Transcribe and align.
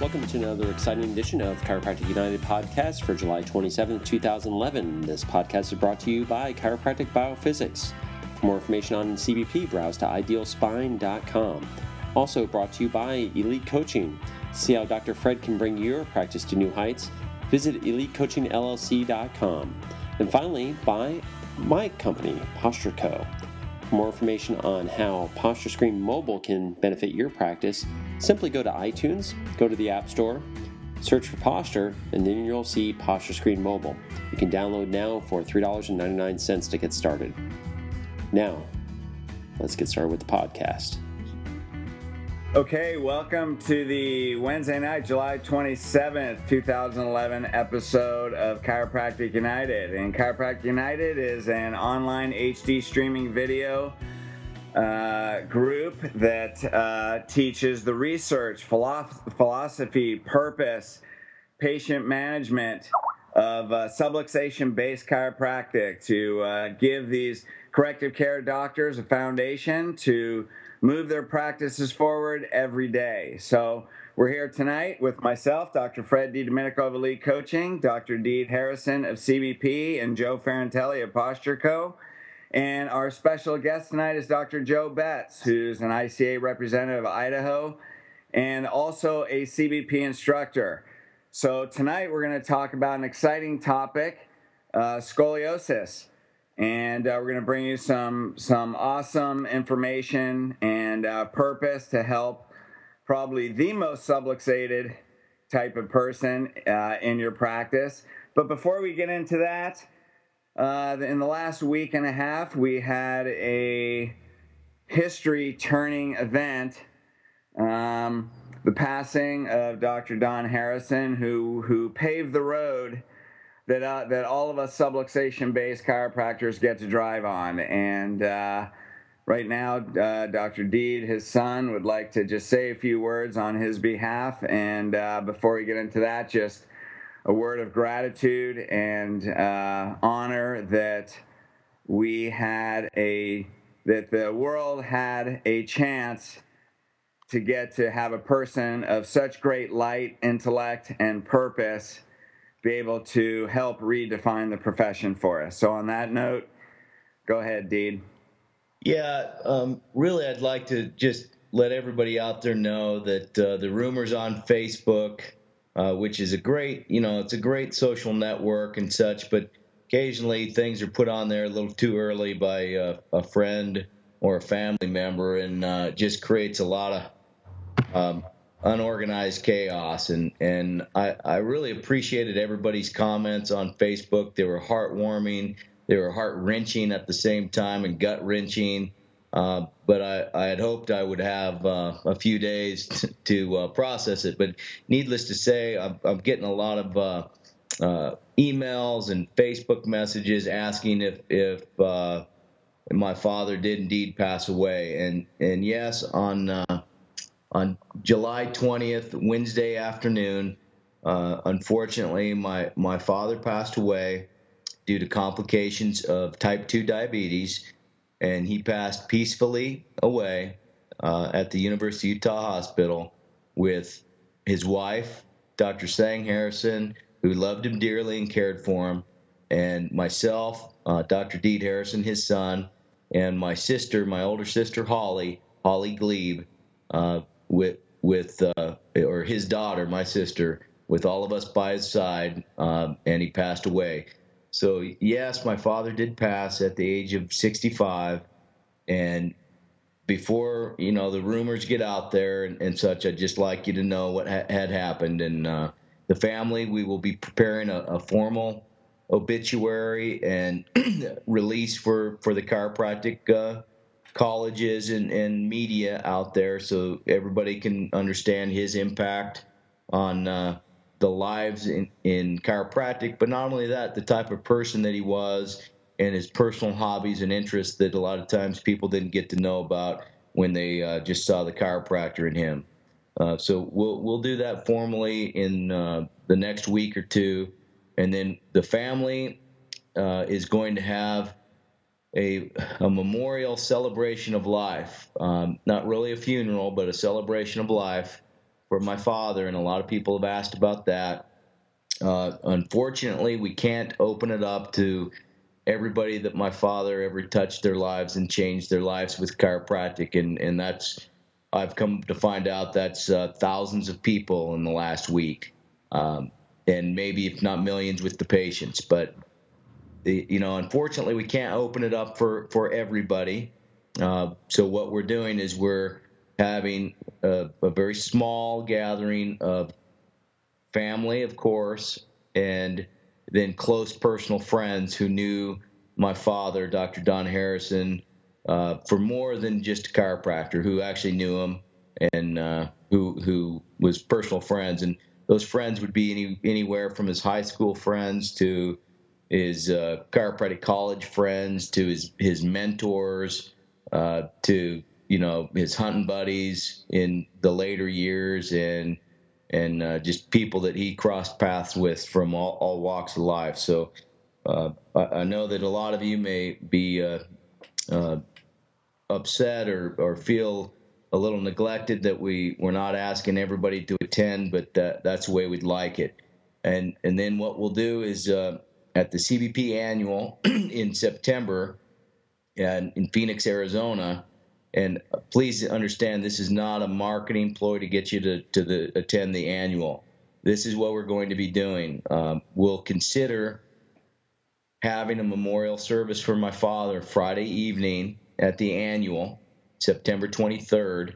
Welcome 0.00 0.26
to 0.28 0.38
another 0.38 0.70
exciting 0.70 1.04
edition 1.12 1.42
of 1.42 1.60
Chiropractic 1.60 2.08
United 2.08 2.40
podcast 2.40 3.04
for 3.04 3.14
July 3.14 3.42
27, 3.42 4.00
2011. 4.00 5.02
This 5.02 5.22
podcast 5.22 5.74
is 5.74 5.74
brought 5.74 6.00
to 6.00 6.10
you 6.10 6.24
by 6.24 6.54
Chiropractic 6.54 7.12
Biophysics. 7.12 7.92
For 8.36 8.46
more 8.46 8.54
information 8.54 8.96
on 8.96 9.12
CBP, 9.14 9.68
browse 9.68 9.98
to 9.98 10.06
idealspine.com. 10.06 11.68
Also 12.16 12.46
brought 12.46 12.72
to 12.72 12.84
you 12.84 12.88
by 12.88 13.30
Elite 13.34 13.66
Coaching. 13.66 14.18
See 14.54 14.72
how 14.72 14.86
Dr. 14.86 15.12
Fred 15.12 15.42
can 15.42 15.58
bring 15.58 15.76
your 15.76 16.06
practice 16.06 16.44
to 16.44 16.56
new 16.56 16.70
heights. 16.70 17.10
Visit 17.50 17.82
elitecoachingllc.com. 17.82 19.74
And 20.18 20.32
finally, 20.32 20.76
by 20.86 21.20
my 21.58 21.90
company, 21.90 22.40
Posture 22.54 22.92
Co. 22.92 23.26
For 23.82 23.94
more 23.96 24.06
information 24.06 24.56
on 24.60 24.88
how 24.88 25.28
Posture 25.34 25.68
Screen 25.68 26.00
Mobile 26.00 26.40
can 26.40 26.72
benefit 26.72 27.14
your 27.14 27.28
practice, 27.28 27.84
simply 28.20 28.50
go 28.50 28.62
to 28.62 28.70
iTunes, 28.70 29.34
go 29.56 29.66
to 29.66 29.74
the 29.74 29.90
App 29.90 30.08
Store, 30.08 30.40
search 31.00 31.28
for 31.28 31.36
Posture, 31.38 31.94
and 32.12 32.24
then 32.24 32.44
you'll 32.44 32.62
see 32.62 32.92
Posture 32.92 33.32
Screen 33.32 33.62
Mobile. 33.62 33.96
You 34.30 34.36
can 34.36 34.50
download 34.50 34.88
now 34.88 35.20
for 35.20 35.42
$3.99 35.42 36.70
to 36.70 36.78
get 36.78 36.92
started. 36.92 37.34
Now, 38.32 38.62
let's 39.58 39.74
get 39.74 39.88
started 39.88 40.10
with 40.10 40.20
the 40.20 40.26
podcast. 40.26 40.98
Okay, 42.54 42.96
welcome 42.96 43.56
to 43.58 43.84
the 43.84 44.36
Wednesday 44.36 44.80
night, 44.80 45.06
July 45.06 45.38
27th, 45.38 46.48
2011 46.48 47.46
episode 47.46 48.34
of 48.34 48.60
Chiropractic 48.60 49.34
United. 49.34 49.94
And 49.94 50.12
Chiropractic 50.12 50.64
United 50.64 51.16
is 51.16 51.48
an 51.48 51.74
online 51.74 52.32
HD 52.32 52.82
streaming 52.82 53.32
video 53.32 53.94
uh, 54.74 55.40
group 55.42 56.00
that 56.14 56.62
uh, 56.72 57.20
teaches 57.26 57.84
the 57.84 57.94
research, 57.94 58.64
philosophy, 58.64 60.16
purpose, 60.16 61.00
patient 61.58 62.06
management 62.06 62.88
of 63.34 63.72
uh, 63.72 63.88
subluxation 63.88 64.74
based 64.74 65.06
chiropractic 65.06 66.04
to 66.04 66.40
uh, 66.42 66.68
give 66.68 67.08
these 67.08 67.44
corrective 67.72 68.14
care 68.14 68.42
doctors 68.42 68.98
a 68.98 69.02
foundation 69.02 69.94
to 69.94 70.48
move 70.80 71.08
their 71.08 71.22
practices 71.22 71.92
forward 71.92 72.46
every 72.50 72.88
day. 72.88 73.36
So 73.38 73.86
we're 74.16 74.28
here 74.28 74.48
tonight 74.48 75.00
with 75.00 75.22
myself, 75.22 75.72
Dr. 75.72 76.02
Fred 76.02 76.32
DiDomenico 76.32 76.78
of 76.78 76.94
Elite 76.94 77.22
Coaching, 77.22 77.80
Dr. 77.80 78.18
Deed 78.18 78.48
Harrison 78.48 79.04
of 79.04 79.16
CBP, 79.16 80.02
and 80.02 80.16
Joe 80.16 80.38
Ferrantelli 80.38 81.02
of 81.02 81.12
Posture 81.12 81.56
Co. 81.56 81.96
And 82.52 82.88
our 82.88 83.10
special 83.10 83.58
guest 83.58 83.90
tonight 83.90 84.16
is 84.16 84.26
Dr. 84.26 84.60
Joe 84.62 84.88
Betz, 84.88 85.42
who's 85.42 85.80
an 85.80 85.90
ICA 85.90 86.40
representative 86.40 87.04
of 87.04 87.10
Idaho 87.10 87.78
and 88.34 88.66
also 88.66 89.24
a 89.28 89.42
CBP 89.42 89.92
instructor. 89.92 90.84
So 91.30 91.66
tonight 91.66 92.10
we're 92.10 92.26
going 92.26 92.40
to 92.40 92.46
talk 92.46 92.72
about 92.72 92.98
an 92.98 93.04
exciting 93.04 93.60
topic, 93.60 94.28
uh, 94.74 94.96
scoliosis 94.96 96.06
and 96.60 97.06
uh, 97.06 97.16
we're 97.16 97.30
going 97.30 97.36
to 97.36 97.40
bring 97.40 97.64
you 97.64 97.78
some 97.78 98.34
some 98.36 98.76
awesome 98.76 99.46
information 99.46 100.56
and 100.60 101.06
uh, 101.06 101.24
purpose 101.24 101.86
to 101.86 102.02
help 102.02 102.52
probably 103.06 103.48
the 103.48 103.72
most 103.72 104.06
subluxated 104.06 104.94
type 105.50 105.76
of 105.76 105.88
person 105.88 106.52
uh, 106.66 106.96
in 107.00 107.18
your 107.18 107.30
practice. 107.30 108.04
But 108.34 108.46
before 108.46 108.82
we 108.82 108.92
get 108.92 109.08
into 109.08 109.38
that, 109.38 109.84
uh, 110.60 110.98
in 111.00 111.18
the 111.18 111.26
last 111.26 111.62
week 111.62 111.94
and 111.94 112.04
a 112.04 112.12
half, 112.12 112.54
we 112.54 112.80
had 112.80 113.26
a 113.26 114.14
history 114.88 115.54
turning 115.54 116.16
event. 116.16 116.78
Um, 117.58 118.30
the 118.64 118.72
passing 118.72 119.48
of 119.48 119.80
Dr. 119.80 120.16
Don 120.16 120.46
Harrison, 120.46 121.16
who 121.16 121.62
who 121.62 121.88
paved 121.88 122.34
the 122.34 122.42
road 122.42 123.02
that 123.68 123.82
uh, 123.82 124.04
that 124.10 124.26
all 124.26 124.50
of 124.50 124.58
us 124.58 124.76
subluxation 124.76 125.54
based 125.54 125.84
chiropractors 125.84 126.60
get 126.60 126.78
to 126.80 126.86
drive 126.86 127.24
on. 127.24 127.58
And 127.58 128.22
uh, 128.22 128.66
right 129.24 129.48
now, 129.48 129.78
uh, 129.78 130.26
Dr. 130.26 130.64
Deed, 130.64 131.04
his 131.04 131.26
son, 131.26 131.72
would 131.72 131.86
like 131.86 132.12
to 132.12 132.24
just 132.24 132.48
say 132.48 132.70
a 132.70 132.74
few 132.74 133.00
words 133.00 133.38
on 133.38 133.54
his 133.54 133.78
behalf. 133.78 134.44
And 134.46 134.94
uh, 134.94 135.22
before 135.22 135.54
we 135.54 135.64
get 135.64 135.78
into 135.78 136.00
that, 136.00 136.28
just 136.28 136.66
a 137.24 137.32
word 137.32 137.60
of 137.60 137.72
gratitude 137.72 138.58
and 138.58 139.28
uh, 139.28 139.96
honor 140.02 140.62
that 140.62 141.16
we 141.86 142.30
had 142.30 142.88
a 142.96 143.46
that 143.86 144.10
the 144.10 144.32
world 144.32 144.84
had 144.84 145.40
a 145.44 145.64
chance 145.64 146.40
to 147.30 147.40
get 147.40 147.76
to 147.76 147.90
have 147.90 148.12
a 148.12 148.18
person 148.18 148.84
of 148.84 149.06
such 149.06 149.40
great 149.40 149.72
light, 149.72 150.18
intellect, 150.22 150.92
and 150.98 151.24
purpose 151.24 152.00
be 152.62 152.72
able 152.72 153.00
to 153.00 153.46
help 153.46 153.80
redefine 153.80 154.50
the 154.50 154.56
profession 154.56 155.14
for 155.14 155.42
us. 155.42 155.56
So, 155.56 155.72
on 155.72 155.86
that 155.86 156.12
note, 156.12 156.48
go 157.26 157.38
ahead, 157.38 157.68
Deed. 157.68 158.02
Yeah, 158.84 159.30
um, 159.44 159.80
really, 159.94 160.26
I'd 160.26 160.40
like 160.40 160.66
to 160.68 160.86
just 160.86 161.36
let 161.52 161.72
everybody 161.72 162.18
out 162.18 162.42
there 162.42 162.54
know 162.54 163.00
that 163.00 163.38
uh, 163.38 163.56
the 163.56 163.70
rumors 163.70 164.12
on 164.12 164.42
Facebook, 164.42 165.20
uh, 165.80 165.94
which 165.94 166.20
is 166.20 166.34
a 166.34 166.36
great, 166.36 166.84
you 166.90 167.00
know, 167.00 167.20
it's 167.20 167.32
a 167.32 167.38
great 167.38 167.72
social 167.72 168.12
network 168.12 168.76
and 168.76 168.92
such, 168.92 169.30
but 169.30 169.50
occasionally 169.88 170.50
things 170.50 170.82
are 170.82 170.86
put 170.86 171.08
on 171.08 171.26
there 171.26 171.44
a 171.44 171.48
little 171.48 171.72
too 171.72 171.96
early 171.96 172.34
by 172.34 172.74
uh, 172.74 172.98
a 173.14 173.22
friend 173.22 173.86
or 174.20 174.36
a 174.36 174.42
family 174.42 174.86
member 174.86 175.38
and 175.38 175.64
uh, 175.64 175.90
just 175.92 176.20
creates 176.20 176.60
a 176.60 176.64
lot 176.66 177.10
of 177.94 177.96
um, 177.96 178.24
unorganized 178.62 179.42
chaos 179.42 180.10
and 180.10 180.32
and 180.38 180.86
I, 180.94 181.16
I 181.24 181.36
really 181.36 181.70
appreciated 181.70 182.36
everybody's 182.36 182.92
comments 182.92 183.50
on 183.50 183.72
Facebook. 183.74 184.34
They 184.34 184.44
were 184.44 184.60
heartwarming, 184.60 185.56
they 185.86 185.96
were 185.96 186.12
heart 186.12 186.36
wrenching 186.36 186.92
at 186.92 187.06
the 187.06 187.14
same 187.14 187.48
time 187.48 187.86
and 187.86 187.98
gut 187.98 188.22
wrenching. 188.22 188.92
Uh, 189.32 189.66
but 189.86 190.02
I, 190.02 190.26
I 190.34 190.46
had 190.46 190.58
hoped 190.58 190.90
I 190.90 191.02
would 191.02 191.20
have 191.20 191.64
uh, 191.64 191.94
a 192.04 192.14
few 192.14 192.38
days 192.38 192.88
t- 192.88 193.08
to 193.24 193.56
uh, 193.56 193.68
process 193.68 194.24
it. 194.24 194.36
But 194.36 194.56
needless 194.88 195.28
to 195.28 195.34
say, 195.34 195.78
I'm, 195.78 196.00
I'm 196.04 196.18
getting 196.18 196.44
a 196.44 196.52
lot 196.52 196.78
of 196.78 196.96
uh, 196.96 197.28
uh, 197.80 198.16
emails 198.36 199.10
and 199.10 199.32
Facebook 199.36 199.86
messages 199.86 200.46
asking 200.46 201.02
if 201.02 201.20
if 201.28 201.64
my 202.92 203.14
father 203.14 203.56
did 203.56 203.78
indeed 203.78 204.16
pass 204.16 204.48
away. 204.48 205.06
And 205.06 205.26
and 205.38 205.64
yes, 205.64 206.02
on 206.02 206.66
on 207.52 207.78
July 208.02 208.46
20th, 208.46 209.14
Wednesday 209.14 209.76
afternoon. 209.76 210.56
Unfortunately, 211.04 212.34
my, 212.34 212.70
my 212.76 212.98
father 212.98 213.36
passed 213.38 213.76
away 213.76 214.28
due 214.86 214.98
to 214.98 215.06
complications 215.06 216.04
of 216.04 216.38
type 216.38 216.68
2 216.68 216.82
diabetes, 216.84 217.72
and 218.20 218.46
he 218.46 218.62
passed 218.62 219.08
peacefully 219.08 219.86
away 220.02 220.56
uh, 221.02 221.30
at 221.32 221.50
the 221.50 221.58
University 221.58 222.10
of 222.10 222.16
Utah 222.16 222.52
Hospital 222.52 223.14
with 223.54 224.02
his 224.46 224.64
wife, 224.64 225.24
Dr. 225.56 225.86
Sang 225.86 226.24
Harrison, 226.24 226.94
who 227.22 227.34
loved 227.34 227.66
him 227.66 227.78
dearly 227.78 228.18
and 228.18 228.30
cared 228.30 228.64
for 228.64 228.90
him, 228.90 229.04
and 229.50 229.90
myself, 229.92 230.74
uh, 230.86 231.02
Dr. 231.02 231.38
Deed 231.38 231.62
Harrison, 231.62 232.02
his 232.02 232.26
son, 232.26 232.68
and 233.12 233.38
my 233.38 233.54
sister, 233.54 234.06
my 234.06 234.22
older 234.22 234.44
sister, 234.44 234.84
Holly, 234.84 235.40
Holly 235.64 235.94
Glebe, 235.94 236.44
uh, 236.90 237.20
with 237.48 237.78
with 238.02 238.42
uh, 238.56 238.76
or 238.96 239.24
his 239.24 239.46
daughter, 239.46 239.86
my 239.86 240.04
sister, 240.04 240.66
with 240.88 241.04
all 241.04 241.22
of 241.22 241.32
us 241.32 241.44
by 241.44 241.72
his 241.72 241.88
side, 241.88 242.44
um, 242.56 242.96
and 243.04 243.20
he 243.20 243.30
passed 243.30 243.66
away. 243.66 244.06
So 244.50 244.84
yes, 245.00 245.44
my 245.44 245.56
father 245.56 245.92
did 245.92 246.16
pass 246.16 246.60
at 246.60 246.76
the 246.76 246.88
age 246.88 247.14
of 247.14 247.32
65, 247.32 248.22
and 248.88 249.34
before 250.06 250.74
you 250.78 250.92
know 250.92 251.10
the 251.10 251.20
rumors 251.20 251.64
get 251.64 251.80
out 251.80 252.10
there 252.10 252.44
and, 252.44 252.60
and 252.60 252.78
such, 252.78 253.06
I'd 253.06 253.16
just 253.16 253.38
like 253.38 253.66
you 253.66 253.72
to 253.74 253.82
know 253.82 254.10
what 254.10 254.28
ha- 254.28 254.46
had 254.50 254.70
happened. 254.70 255.20
And 255.20 255.46
uh, 255.46 255.70
the 256.08 256.16
family, 256.16 256.66
we 256.66 256.82
will 256.84 256.98
be 256.98 257.16
preparing 257.16 257.70
a, 257.70 257.80
a 257.80 258.00
formal 258.00 258.66
obituary 259.10 260.22
and 260.22 260.64
release 261.26 261.76
for 261.76 262.18
for 262.22 262.34
the 262.34 262.42
chiropractic 262.42 263.28
uh, 263.30 263.62
colleges 264.14 264.90
and, 264.90 265.10
and 265.10 265.48
media 265.48 266.00
out 266.04 266.34
there 266.34 266.58
so 266.58 267.00
everybody 267.06 267.60
can 267.60 267.88
understand 267.92 268.50
his 268.50 268.74
impact 268.74 269.44
on 269.92 270.26
uh, 270.26 270.58
the 271.00 271.10
lives 271.10 271.66
in, 271.66 271.88
in 272.04 272.38
chiropractic. 272.38 273.18
But 273.18 273.28
not 273.28 273.50
only 273.50 273.66
that, 273.66 273.94
the 273.94 274.02
type 274.02 274.30
of 274.30 274.44
person 274.44 274.82
that 274.82 274.94
he 274.94 275.00
was 275.00 275.68
and 275.98 276.14
his 276.14 276.30
personal 276.30 276.74
hobbies 276.74 277.22
and 277.22 277.32
interests 277.32 277.76
that 277.76 277.94
a 277.94 278.00
lot 278.00 278.18
of 278.18 278.28
times 278.28 278.60
people 278.60 278.88
didn't 278.88 279.10
get 279.10 279.28
to 279.30 279.36
know 279.36 279.60
about 279.60 280.02
when 280.32 280.52
they 280.52 280.82
uh, 280.82 281.00
just 281.00 281.26
saw 281.26 281.44
the 281.44 281.52
chiropractor 281.52 282.28
in 282.28 282.34
him. 282.34 282.64
Uh, 283.18 283.36
so 283.36 283.68
we'll 283.72 284.02
we'll 284.02 284.22
do 284.22 284.36
that 284.36 284.66
formally 284.66 285.24
in 285.26 285.70
uh, 285.70 286.06
the 286.28 286.36
next 286.36 286.68
week 286.68 286.96
or 286.96 287.02
two, 287.02 287.52
and 287.98 288.14
then 288.14 288.38
the 288.52 288.62
family 288.62 289.42
uh, 289.96 290.24
is 290.28 290.46
going 290.46 290.76
to 290.76 290.80
have 290.80 291.34
a, 292.16 292.50
a 292.80 292.88
memorial 292.88 293.56
celebration 293.56 294.34
of 294.34 294.46
life. 294.46 295.10
Um, 295.18 295.58
not 295.66 295.86
really 295.86 296.12
a 296.12 296.16
funeral, 296.16 296.70
but 296.70 296.88
a 296.88 296.92
celebration 296.92 297.60
of 297.60 297.68
life 297.70 298.22
for 298.70 298.80
my 298.80 298.96
father, 298.96 299.48
and 299.48 299.56
a 299.56 299.60
lot 299.60 299.80
of 299.80 299.88
people 299.88 300.18
have 300.18 300.24
asked 300.24 300.54
about 300.54 300.86
that. 300.86 301.26
Uh, 302.00 302.32
unfortunately, 302.44 303.36
we 303.36 303.54
can't 303.54 303.92
open 304.00 304.30
it 304.30 304.42
up 304.42 304.72
to 304.72 305.10
everybody 305.66 306.18
that 306.18 306.34
my 306.34 306.50
father 306.50 307.02
ever 307.02 307.22
touched 307.22 307.62
their 307.62 307.76
lives 307.76 308.16
and 308.16 308.30
changed 308.30 308.70
their 308.70 308.80
lives 308.80 309.18
with 309.18 309.36
chiropractic, 309.36 310.18
and 310.18 310.38
and 310.38 310.58
that's 310.58 310.98
I've 311.52 311.74
come 311.76 312.02
to 312.04 312.14
find 312.14 312.48
out 312.48 312.72
that's 312.72 313.10
uh, 313.10 313.32
thousands 313.40 313.88
of 313.90 314.02
people 314.02 314.54
in 314.54 314.64
the 314.64 314.70
last 314.70 315.10
week, 315.10 315.52
um, 315.92 316.30
and 316.66 316.94
maybe 316.94 317.26
if 317.26 317.42
not 317.42 317.62
millions 317.62 318.02
with 318.02 318.18
the 318.18 318.24
patients. 318.24 318.80
But 318.80 319.16
you 320.04 320.38
know, 320.38 320.56
unfortunately, 320.56 321.14
we 321.14 321.24
can't 321.24 321.54
open 321.54 321.84
it 321.84 321.92
up 321.92 322.18
for 322.18 322.48
for 322.52 322.72
everybody. 322.72 323.52
Uh, 324.00 324.30
so 324.48 324.64
what 324.66 324.92
we're 324.92 325.02
doing 325.02 325.40
is 325.40 325.56
we're 325.56 326.00
having 326.40 326.94
a, 327.22 327.50
a 327.62 327.70
very 327.70 327.94
small 327.94 328.62
gathering 328.62 329.36
of 329.42 329.72
family, 330.72 331.22
of 331.22 331.36
course, 331.36 332.06
and 332.34 332.86
then 333.30 333.52
close 333.52 333.92
personal 333.92 334.40
friends 334.40 334.96
who 334.96 335.08
knew 335.08 335.58
my 335.96 336.14
father, 336.14 336.66
Dr. 336.66 337.02
Don 337.02 337.26
Harrison, 337.26 338.00
uh, 338.48 338.78
for 338.88 338.98
more 338.98 339.36
than 339.36 339.62
just 339.62 339.88
a 339.88 339.92
chiropractor, 339.92 340.62
who 340.62 340.80
actually 340.80 341.12
knew 341.12 341.38
him 341.38 341.60
and 342.14 342.38
uh, 342.38 342.68
who 342.90 343.20
who 343.20 343.62
was 343.78 343.98
personal 343.98 344.40
friends. 344.40 344.82
And 344.82 344.96
those 345.26 345.44
friends 345.44 345.82
would 345.82 345.92
be 345.92 346.10
any, 346.10 346.40
anywhere 346.42 346.88
from 346.88 347.06
his 347.06 347.20
high 347.20 347.42
school 347.42 347.74
friends 347.74 348.32
to 348.36 348.78
his 349.28 349.68
uh, 349.68 350.04
chiropractic 350.10 350.62
college 350.62 351.04
friends 351.04 351.68
to 351.70 351.86
his 351.86 352.12
his 352.18 352.42
mentors 352.42 353.52
uh, 353.92 354.22
to 354.44 354.82
you 355.10 355.18
know 355.18 355.50
his 355.54 355.74
hunting 355.74 356.06
buddies 356.06 356.84
in 356.88 357.26
the 357.40 357.50
later 357.50 357.88
years 357.88 358.52
and 358.52 358.96
and 359.50 359.82
uh, 359.82 359.98
just 359.98 360.30
people 360.30 360.60
that 360.60 360.76
he 360.76 360.94
crossed 360.94 361.36
paths 361.40 361.74
with 361.74 362.06
from 362.06 362.32
all, 362.32 362.56
all 362.60 362.80
walks 362.80 363.16
of 363.16 363.24
life. 363.24 363.58
So 363.58 363.90
uh, 364.46 364.70
I, 364.94 365.06
I, 365.06 365.24
know 365.24 365.48
that 365.48 365.62
a 365.62 365.68
lot 365.68 365.92
of 365.92 366.04
you 366.04 366.16
may 366.16 366.52
be 366.52 367.02
uh, 367.02 367.18
uh, 367.90 368.18
upset 369.08 369.68
or, 369.68 369.96
or 369.98 370.14
feel 370.14 370.72
a 371.12 371.18
little 371.18 371.40
neglected 371.40 372.04
that 372.04 372.20
we 372.20 372.54
we're 372.60 372.70
not 372.70 372.94
asking 372.94 373.36
everybody 373.36 373.82
to 373.86 373.96
attend, 374.00 374.52
but 374.52 374.72
that, 374.74 375.02
that's 375.02 375.26
the 375.26 375.32
way 375.32 375.48
we'd 375.48 375.64
like 375.64 375.98
it. 375.98 376.14
And 376.62 376.96
and 377.02 377.18
then 377.18 377.36
what 377.36 377.58
we'll 377.58 377.70
do 377.70 378.02
is 378.02 378.28
uh, 378.28 378.58
at 378.94 379.10
the 379.10 379.18
CBP 379.18 379.74
annual 379.74 380.38
in 380.44 380.94
September, 380.94 381.80
and 382.56 382.92
in 382.94 383.08
Phoenix, 383.08 383.48
Arizona 383.48 384.24
and 384.72 385.00
please 385.30 385.66
understand, 385.66 386.24
this 386.24 386.38
is 386.38 386.50
not 386.50 386.82
a 386.82 386.88
marketing 386.88 387.54
ploy 387.54 387.78
to 387.78 387.86
get 387.86 388.12
you 388.12 388.20
to, 388.20 388.42
to 388.42 388.62
the, 388.62 388.92
attend 388.98 389.34
the 389.34 389.48
annual. 389.48 390.04
This 390.42 390.64
is 390.66 390.76
what 390.76 390.92
we're 390.92 391.02
going 391.02 391.30
to 391.30 391.34
be 391.34 391.48
doing. 391.48 392.02
Um, 392.10 392.42
we'll 392.54 392.82
consider 392.82 393.62
having 394.82 395.20
a 395.20 395.24
memorial 395.24 395.76
service 395.76 396.20
for 396.20 396.36
my 396.36 396.50
father 396.50 397.02
Friday 397.02 397.44
evening 397.44 398.18
at 398.38 398.58
the 398.58 398.74
annual, 398.74 399.40
September 399.78 400.28
23rd, 400.28 401.14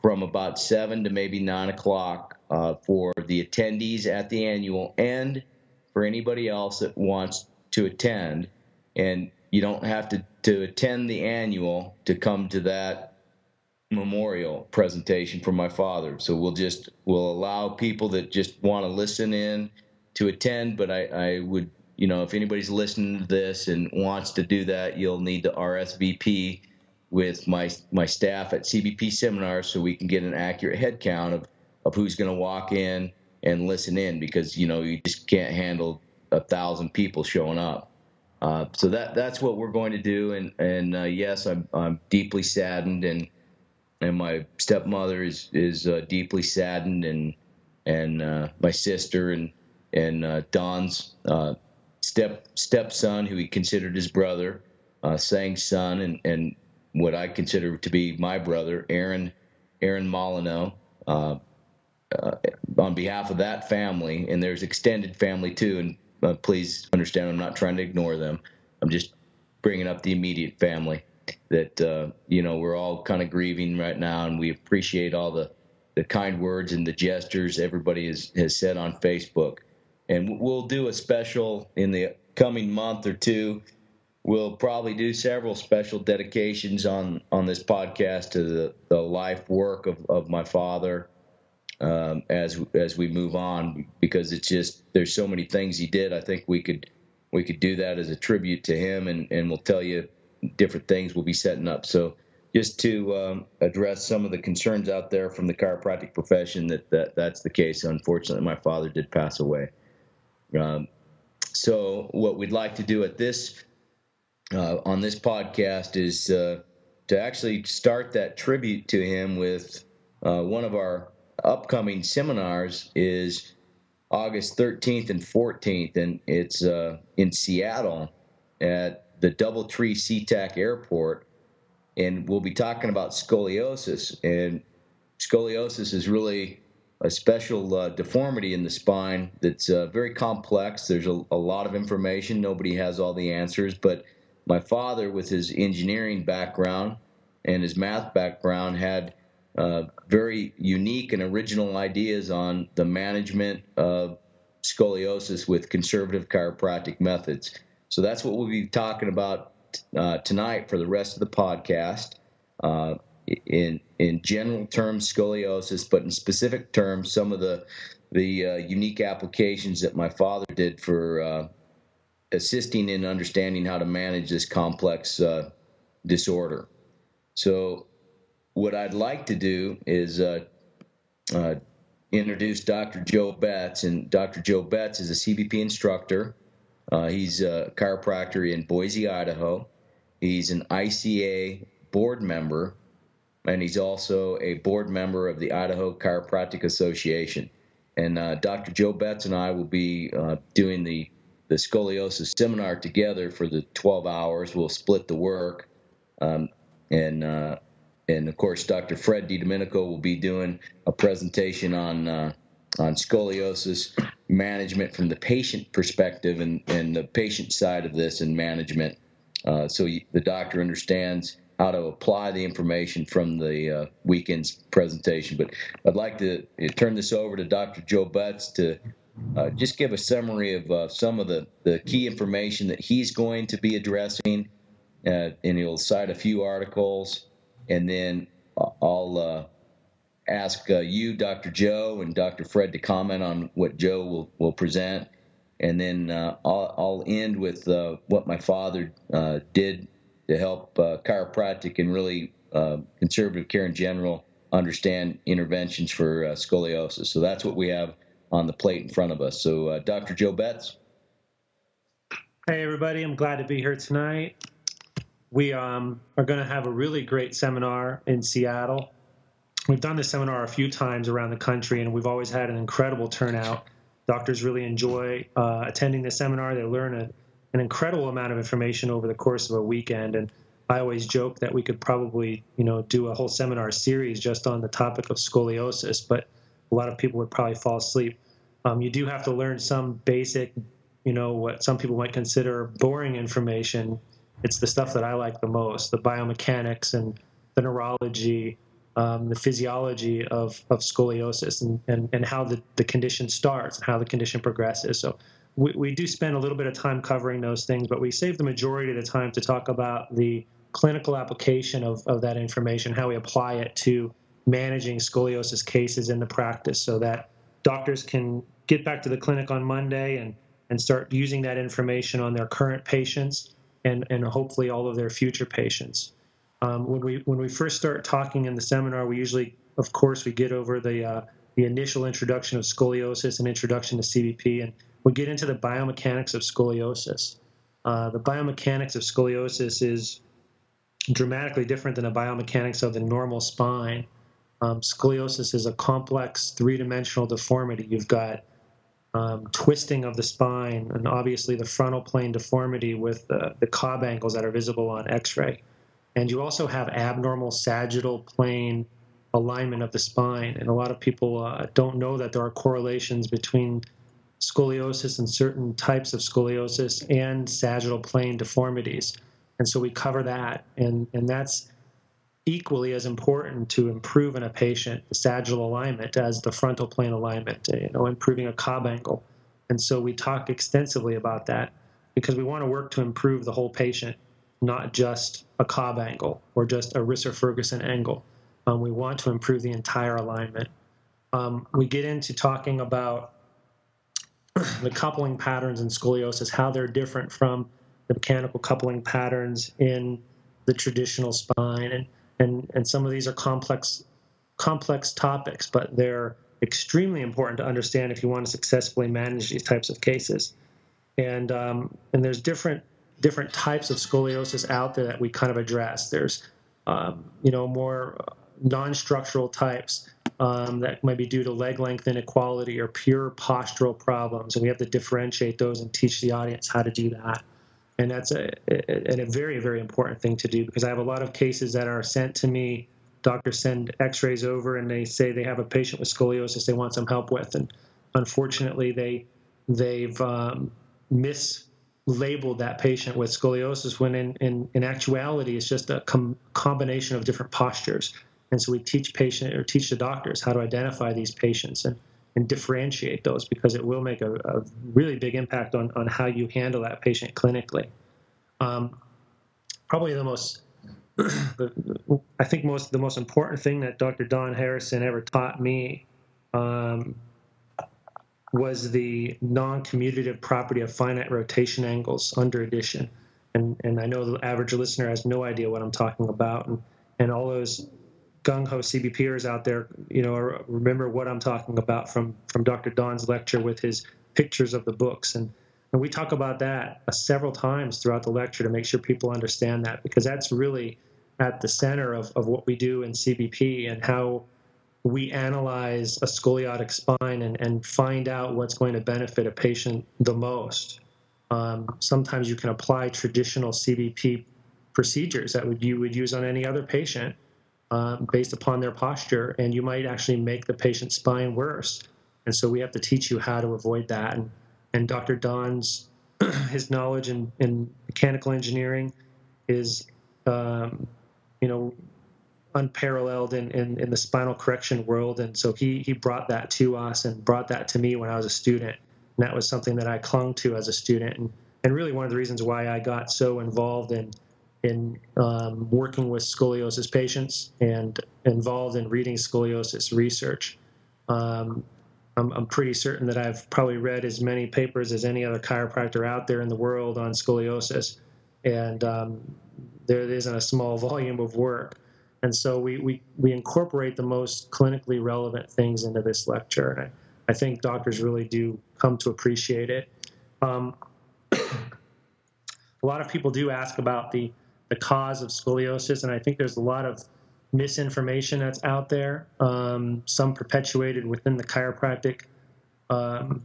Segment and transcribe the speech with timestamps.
[0.00, 5.42] from about 7 to maybe 9 o'clock uh, for the attendees at the annual and
[5.92, 8.48] for anybody else that wants to attend.
[8.96, 13.14] And you don't have to, to attend the annual to come to that
[13.90, 16.18] memorial presentation for my father.
[16.18, 19.70] So we'll just we'll allow people that just want to listen in
[20.14, 20.76] to attend.
[20.76, 24.64] But I, I would you know if anybody's listening to this and wants to do
[24.66, 26.60] that, you'll need to RSVP
[27.10, 31.32] with my my staff at CBP seminars so we can get an accurate head count
[31.34, 31.48] of
[31.86, 33.10] of who's going to walk in
[33.42, 36.02] and listen in because you know you just can't handle
[36.32, 37.90] a thousand people showing up.
[38.40, 42.00] Uh, so that that's what we're going to do, and and uh, yes, I'm I'm
[42.08, 43.28] deeply saddened, and
[44.00, 47.34] and my stepmother is is uh, deeply saddened, and
[47.84, 49.50] and uh, my sister and
[49.92, 51.14] and uh, Don's
[52.00, 54.62] step stepson, who he considered his brother,
[55.16, 56.54] Sang's son, and and
[56.92, 59.32] what I consider to be my brother, Aaron
[59.82, 60.70] Aaron Molyneux.
[61.06, 61.38] Uh,
[62.78, 67.36] on behalf of that family, and there's extended family too, and uh, please understand, I'm
[67.36, 68.40] not trying to ignore them.
[68.82, 69.14] I'm just
[69.62, 71.04] bringing up the immediate family
[71.50, 75.30] that uh, you know we're all kind of grieving right now, and we appreciate all
[75.30, 75.50] the
[75.94, 79.58] the kind words and the gestures everybody has has said on Facebook.
[80.08, 83.62] And we'll do a special in the coming month or two.
[84.22, 89.86] We'll probably do several special dedications on on this podcast to the, the life work
[89.86, 91.08] of, of my father
[91.80, 96.12] um, as as we move on because it's just there's so many things he did.
[96.12, 96.90] I think we could
[97.32, 100.08] we could do that as a tribute to him, and and we'll tell you
[100.56, 101.86] different things we'll be setting up.
[101.86, 102.16] So
[102.54, 106.88] just to um, address some of the concerns out there from the chiropractic profession that,
[106.90, 107.84] that that's the case.
[107.84, 109.68] Unfortunately, my father did pass away.
[110.58, 110.88] Um,
[111.52, 113.64] so what we'd like to do at this
[114.54, 116.60] uh, on this podcast is uh,
[117.08, 119.84] to actually start that tribute to him with
[120.24, 121.12] uh, one of our
[121.44, 123.54] upcoming seminars is
[124.10, 128.10] August 13th and 14th, and it's uh, in Seattle
[128.60, 131.26] at the Doubletree SeaTac Airport.
[131.96, 134.16] And we'll be talking about scoliosis.
[134.22, 134.62] And
[135.18, 136.60] scoliosis is really
[137.00, 140.86] a special uh, deformity in the spine that's uh, very complex.
[140.86, 142.40] There's a, a, lot of information.
[142.40, 143.74] Nobody has all the answers.
[143.74, 144.04] But
[144.46, 146.96] my father, with his engineering background
[147.44, 149.14] and his math background, had
[149.56, 154.18] uh, very unique and original ideas on the management of
[154.62, 157.58] scoliosis with conservative chiropractic methods.
[157.88, 159.52] So that's what we'll be talking about
[159.96, 162.16] uh, tonight for the rest of the podcast.
[162.62, 162.94] Uh,
[163.46, 167.64] in in general terms, scoliosis, but in specific terms, some of the
[168.12, 171.48] the uh, unique applications that my father did for uh,
[172.32, 175.50] assisting in understanding how to manage this complex uh,
[176.06, 176.68] disorder.
[177.34, 177.87] So
[178.58, 180.40] what I'd like to do is uh,
[181.32, 181.54] uh,
[182.10, 183.00] introduce Dr.
[183.00, 183.84] Joe Betz.
[183.84, 184.40] And Dr.
[184.40, 186.34] Joe Betz is a CBP instructor.
[186.90, 189.68] Uh, he's a chiropractor in Boise, Idaho.
[190.20, 192.74] He's an ICA board member.
[193.46, 197.48] and he's also a board member of the Idaho Chiropractic Association.
[197.96, 198.72] And uh, Dr.
[198.72, 201.10] Joe Betz and I will be uh, doing the
[201.48, 204.54] the scoliosis seminar together for the 12 hours.
[204.54, 205.66] We'll split the work,
[206.20, 206.50] um,
[206.90, 207.56] and uh,
[208.08, 208.96] and of course, Dr.
[208.96, 212.32] Fred DiDomenico will be doing a presentation on uh,
[212.78, 213.98] on scoliosis
[214.28, 218.96] management from the patient perspective and, and the patient side of this and management.
[219.44, 225.36] Uh, so the doctor understands how to apply the information from the uh, weekend's presentation.
[225.36, 227.80] But I'd like to uh, turn this over to Dr.
[227.80, 228.78] Joe Betz to
[229.36, 233.10] uh, just give a summary of uh, some of the, the key information that he's
[233.10, 234.48] going to be addressing.
[235.06, 237.27] Uh, and he'll cite a few articles,
[237.68, 241.50] and then I'll uh, ask you, Dr.
[241.50, 242.44] Joe, and Dr.
[242.44, 245.08] Fred to comment on what Joe will, will present.
[245.60, 247.66] And then I'll, I'll, end with
[248.06, 248.92] what my father
[249.52, 249.88] did
[250.28, 256.32] to help uh, chiropractic and really uh, conservative care in general understand interventions for uh,
[256.32, 257.06] scoliosis.
[257.06, 257.94] So that's what we have
[258.30, 259.42] on the plate in front of us.
[259.42, 260.14] So, uh, Dr.
[260.14, 260.76] Joe Betz.
[262.46, 263.02] Hey, everybody.
[263.02, 264.36] I'm glad to be here tonight.
[265.30, 268.92] We um, are going to have a really great seminar in Seattle.
[269.68, 272.56] We've done this seminar a few times around the country, and we've always had an
[272.56, 273.66] incredible turnout.
[274.06, 276.54] Doctors really enjoy uh, attending the seminar.
[276.54, 277.10] They learn a
[277.52, 280.14] an incredible amount of information over the course of a weekend.
[280.16, 280.30] And
[280.68, 284.46] I always joke that we could probably, you know, do a whole seminar series just
[284.46, 286.28] on the topic of scoliosis, but
[286.70, 288.18] a lot of people would probably fall asleep.
[288.64, 290.52] Um, you do have to learn some basic,
[291.04, 293.98] you know, what some people might consider boring information.
[294.42, 297.18] It's the stuff that I like the most the biomechanics and
[297.54, 298.56] the neurology,
[298.96, 303.84] um, the physiology of, of scoliosis, and, and, and how the, the condition starts and
[303.84, 305.00] how the condition progresses.
[305.00, 305.18] So
[305.56, 308.38] we, we do spend a little bit of time covering those things, but we save
[308.38, 312.92] the majority of the time to talk about the clinical application of, of that information,
[312.92, 314.14] how we apply it to
[314.46, 317.30] managing scoliosis cases in the practice so that
[317.64, 320.34] doctors can get back to the clinic on Monday and,
[320.70, 323.56] and start using that information on their current patients
[323.88, 326.12] and, and hopefully all of their future patients.
[326.60, 330.24] Um, when we when we first start talking in the seminar, we usually, of course,
[330.24, 331.20] we get over the uh,
[331.54, 334.72] the initial introduction of scoliosis and introduction to CBP, and
[335.04, 337.36] we get into the biomechanics of scoliosis.
[337.84, 340.20] Uh, the biomechanics of scoliosis is
[341.12, 344.04] dramatically different than the biomechanics of the normal spine.
[344.60, 347.86] Um, scoliosis is a complex three dimensional deformity.
[347.88, 348.42] You've got
[349.14, 354.34] um, twisting of the spine, and obviously the frontal plane deformity with the, Cobb angles
[354.34, 355.62] that are visible on x ray.
[356.16, 358.86] And you also have abnormal sagittal plane
[359.34, 360.56] alignment of the spine.
[360.58, 363.82] And a lot of people uh, don't know that there are correlations between
[364.40, 369.16] scoliosis and certain types of scoliosis and sagittal plane deformities.
[369.58, 371.70] And so we cover that, and, and that's
[372.48, 377.68] equally as important to improve in a patient sagittal alignment as the frontal plane alignment,
[377.74, 379.22] you know, improving a Cobb angle.
[379.68, 381.72] And so we talk extensively about that
[382.14, 384.16] because we want to work to improve the whole patient,
[384.62, 388.24] not just a Cobb angle or just a Risser Ferguson angle.
[388.66, 390.68] Um, we want to improve the entire alignment.
[391.34, 393.32] Um, we get into talking about
[394.82, 397.68] the coupling patterns in scoliosis, how they're different from
[398.06, 400.22] the mechanical coupling patterns in
[400.64, 402.06] the traditional spine, and
[402.38, 404.04] and and some of these are complex
[404.56, 409.62] complex topics, but they're extremely important to understand if you want to successfully manage these
[409.62, 410.54] types of cases.
[411.16, 412.82] And um, and there's different
[413.20, 416.10] different types of scoliosis out there that we kind of address.
[416.10, 416.46] There's
[416.86, 418.16] um, you know more
[418.60, 420.08] non-structural types
[420.40, 424.56] um, that might be due to leg length inequality or pure postural problems.
[424.56, 427.42] And we have to differentiate those and teach the audience how to do that.
[427.98, 431.02] And that's a, a, a very, very important thing to do because I have a
[431.02, 432.88] lot of cases that are sent to me.
[433.22, 436.72] Doctors send x rays over and they say they have a patient with scoliosis they
[436.72, 437.54] want some help with.
[437.56, 437.72] And
[438.14, 439.26] unfortunately, they,
[439.68, 440.70] they've um,
[441.12, 447.16] mislabeled that patient with scoliosis when in, in, in actuality it's just a com- combination
[447.16, 448.14] of different postures
[448.50, 451.96] and so we teach patient or teach the doctors how to identify these patients and,
[452.38, 454.62] and differentiate those because it will make a, a
[454.94, 457.88] really big impact on, on how you handle that patient clinically.
[458.60, 458.96] Um,
[459.88, 460.60] probably the most,
[461.16, 464.22] the, I think most the most important thing that Dr.
[464.22, 466.06] Don Harrison ever taught me
[466.54, 467.16] um,
[468.52, 473.10] was the non-commutative property of finite rotation angles under addition.
[473.54, 476.68] And, and I know the average listener has no idea what I'm talking about.
[476.68, 476.80] And,
[477.18, 477.88] and all those
[478.42, 480.32] gung ho CBPers out there, you know,
[480.66, 482.90] remember what I'm talking about from from Dr.
[482.90, 485.50] Don's lecture with his pictures of the books, and
[485.92, 489.84] and we talk about that several times throughout the lecture to make sure people understand
[489.86, 490.98] that because that's really
[491.40, 494.42] at the center of, of what we do in CBP and how
[495.04, 500.04] we analyze a scoliotic spine and, and find out what's going to benefit a patient
[500.20, 501.00] the most.
[501.50, 504.44] Um, sometimes you can apply traditional CBP
[504.92, 507.34] procedures that would, you would use on any other patient
[507.90, 512.02] um, based upon their posture, and you might actually make the patient's spine worse.
[512.46, 514.34] And so we have to teach you how to avoid that.
[514.34, 514.50] And,
[514.94, 515.36] and Dr.
[515.36, 516.08] Don's
[516.70, 519.12] his knowledge in, in mechanical engineering
[519.68, 520.06] is,
[520.46, 521.06] um,
[521.60, 521.92] you know,
[522.74, 525.40] unparalleled in, in, in, the spinal correction world.
[525.40, 528.36] And so he, he brought that to us and brought that to me when I
[528.36, 528.96] was a student.
[529.36, 531.38] And that was something that I clung to as a student.
[531.38, 531.52] And,
[531.84, 534.30] and really one of the reasons why I got so involved in,
[534.84, 540.78] in um, working with scoliosis patients and involved in reading scoliosis research.
[541.28, 541.84] Um,
[542.36, 546.26] I'm, I'm, pretty certain that I've probably read as many papers as any other chiropractor
[546.26, 548.18] out there in the world on scoliosis.
[548.64, 549.40] And um,
[550.06, 551.98] there isn't a small volume of work.
[552.42, 556.92] And so we, we, we incorporate the most clinically relevant things into this lecture.
[556.92, 557.10] And I,
[557.48, 560.08] I think doctors really do come to appreciate it.
[560.62, 560.94] Um,
[561.52, 564.52] a lot of people do ask about the,
[564.88, 567.22] the cause of scoliosis, and I think there's a lot of
[567.72, 572.42] misinformation that's out there, um, some perpetuated within the chiropractic
[573.10, 573.64] um,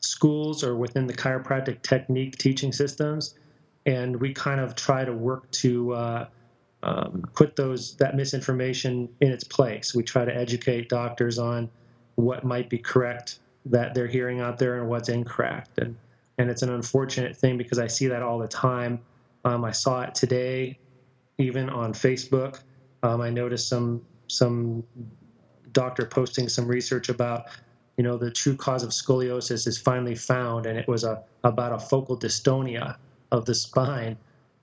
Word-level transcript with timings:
schools 0.00 0.64
or 0.64 0.76
within 0.76 1.06
the 1.06 1.14
chiropractic 1.14 1.82
technique 1.82 2.36
teaching 2.38 2.72
systems. 2.72 3.34
And 3.84 4.20
we 4.20 4.32
kind 4.32 4.60
of 4.60 4.74
try 4.74 5.04
to 5.04 5.12
work 5.12 5.50
to 5.52 5.92
uh, 5.92 6.26
um, 6.82 7.24
put 7.34 7.56
those 7.56 7.94
that 7.96 8.14
misinformation 8.14 9.08
in 9.20 9.30
its 9.32 9.44
place. 9.44 9.94
We 9.94 10.02
try 10.02 10.24
to 10.24 10.34
educate 10.34 10.88
doctors 10.88 11.38
on 11.38 11.68
what 12.16 12.44
might 12.44 12.68
be 12.68 12.78
correct 12.78 13.38
that 13.66 13.94
they're 13.94 14.06
hearing 14.08 14.40
out 14.40 14.58
there 14.58 14.80
and 14.80 14.88
what's 14.88 15.08
incorrect. 15.08 15.78
And 15.78 15.96
and 16.38 16.50
it's 16.50 16.62
an 16.62 16.70
unfortunate 16.70 17.36
thing 17.36 17.58
because 17.58 17.78
I 17.78 17.86
see 17.86 18.06
that 18.08 18.22
all 18.22 18.38
the 18.38 18.48
time. 18.48 19.00
Um, 19.44 19.64
I 19.64 19.70
saw 19.72 20.02
it 20.02 20.14
today, 20.14 20.78
even 21.38 21.68
on 21.68 21.92
Facebook. 21.92 22.60
Um, 23.02 23.20
I 23.20 23.30
noticed 23.30 23.68
some 23.68 24.02
some 24.28 24.84
doctor 25.72 26.06
posting 26.06 26.48
some 26.48 26.66
research 26.66 27.08
about 27.08 27.46
you 27.96 28.04
know 28.04 28.16
the 28.16 28.30
true 28.30 28.54
cause 28.54 28.82
of 28.82 28.90
scoliosis 28.90 29.66
is 29.66 29.78
finally 29.78 30.14
found, 30.14 30.66
and 30.66 30.78
it 30.78 30.86
was 30.88 31.04
a 31.04 31.22
about 31.44 31.72
a 31.72 31.78
focal 31.78 32.18
dystonia 32.18 32.96
of 33.30 33.44
the 33.44 33.54
spine. 33.54 34.16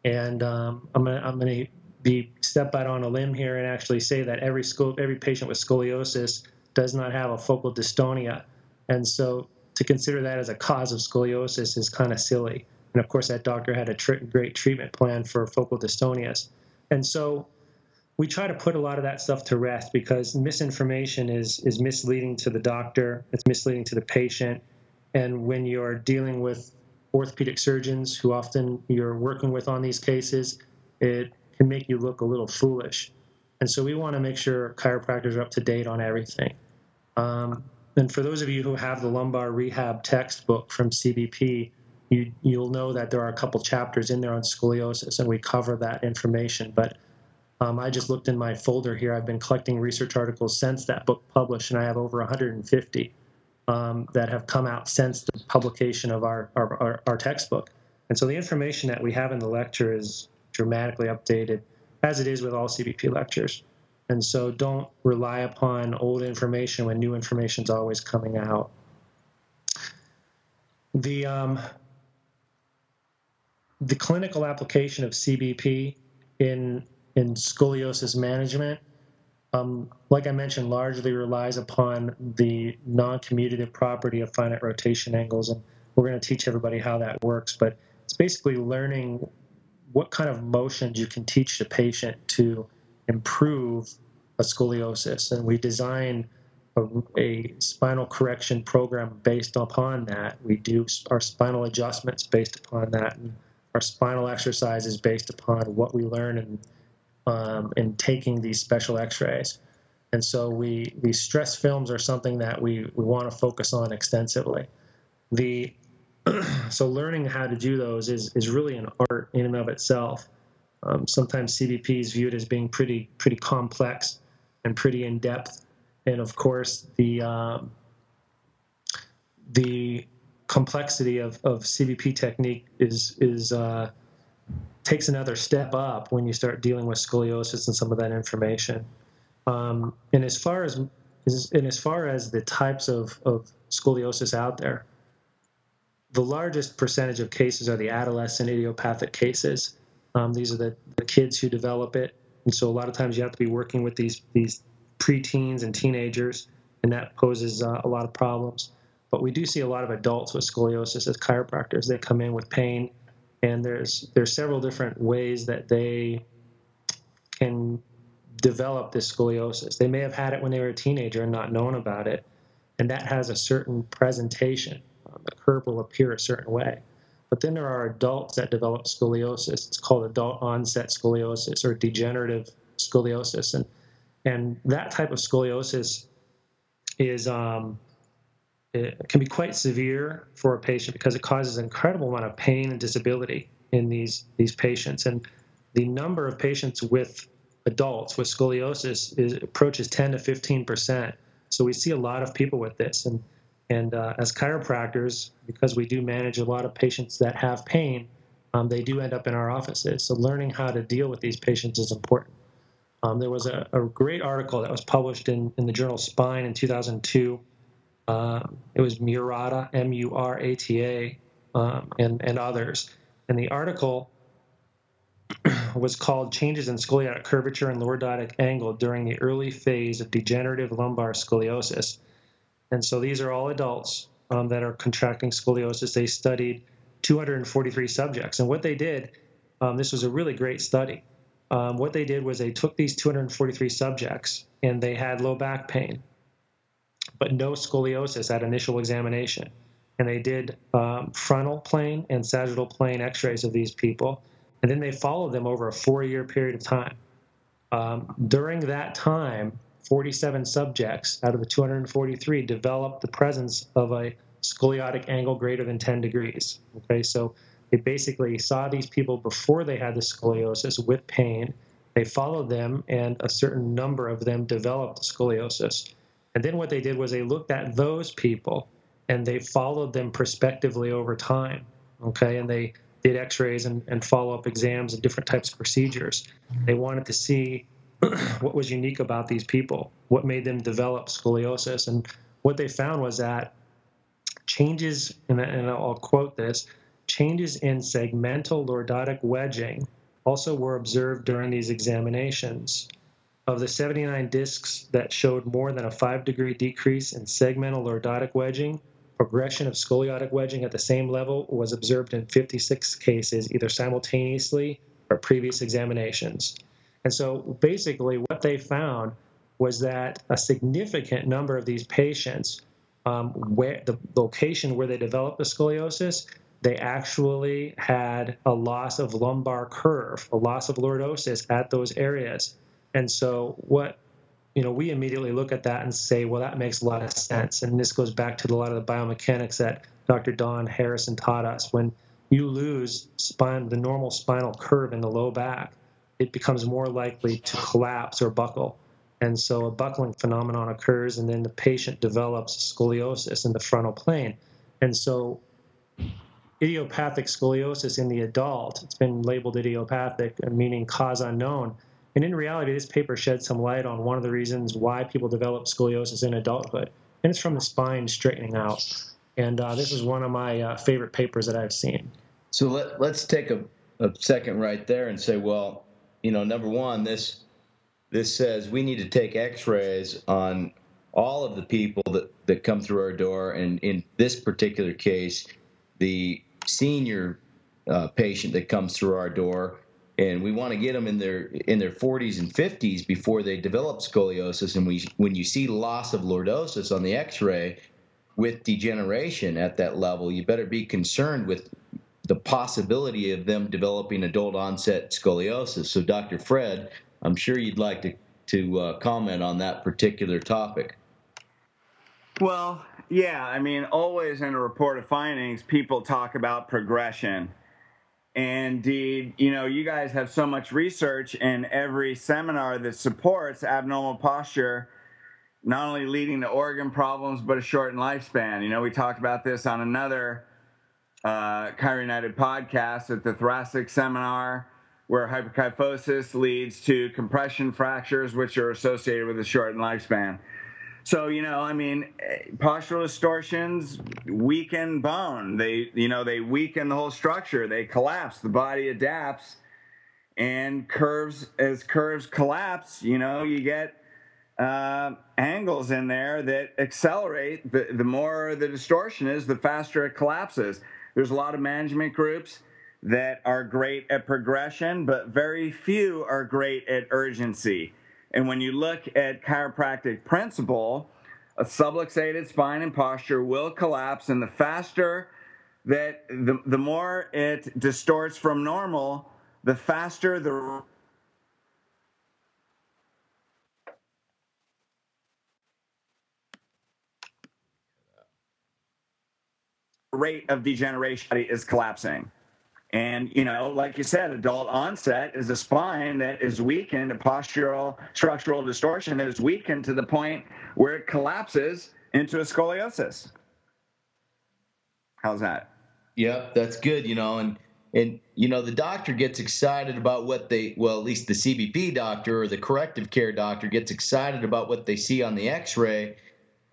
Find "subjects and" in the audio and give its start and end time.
237.87-238.49, 243.69-244.81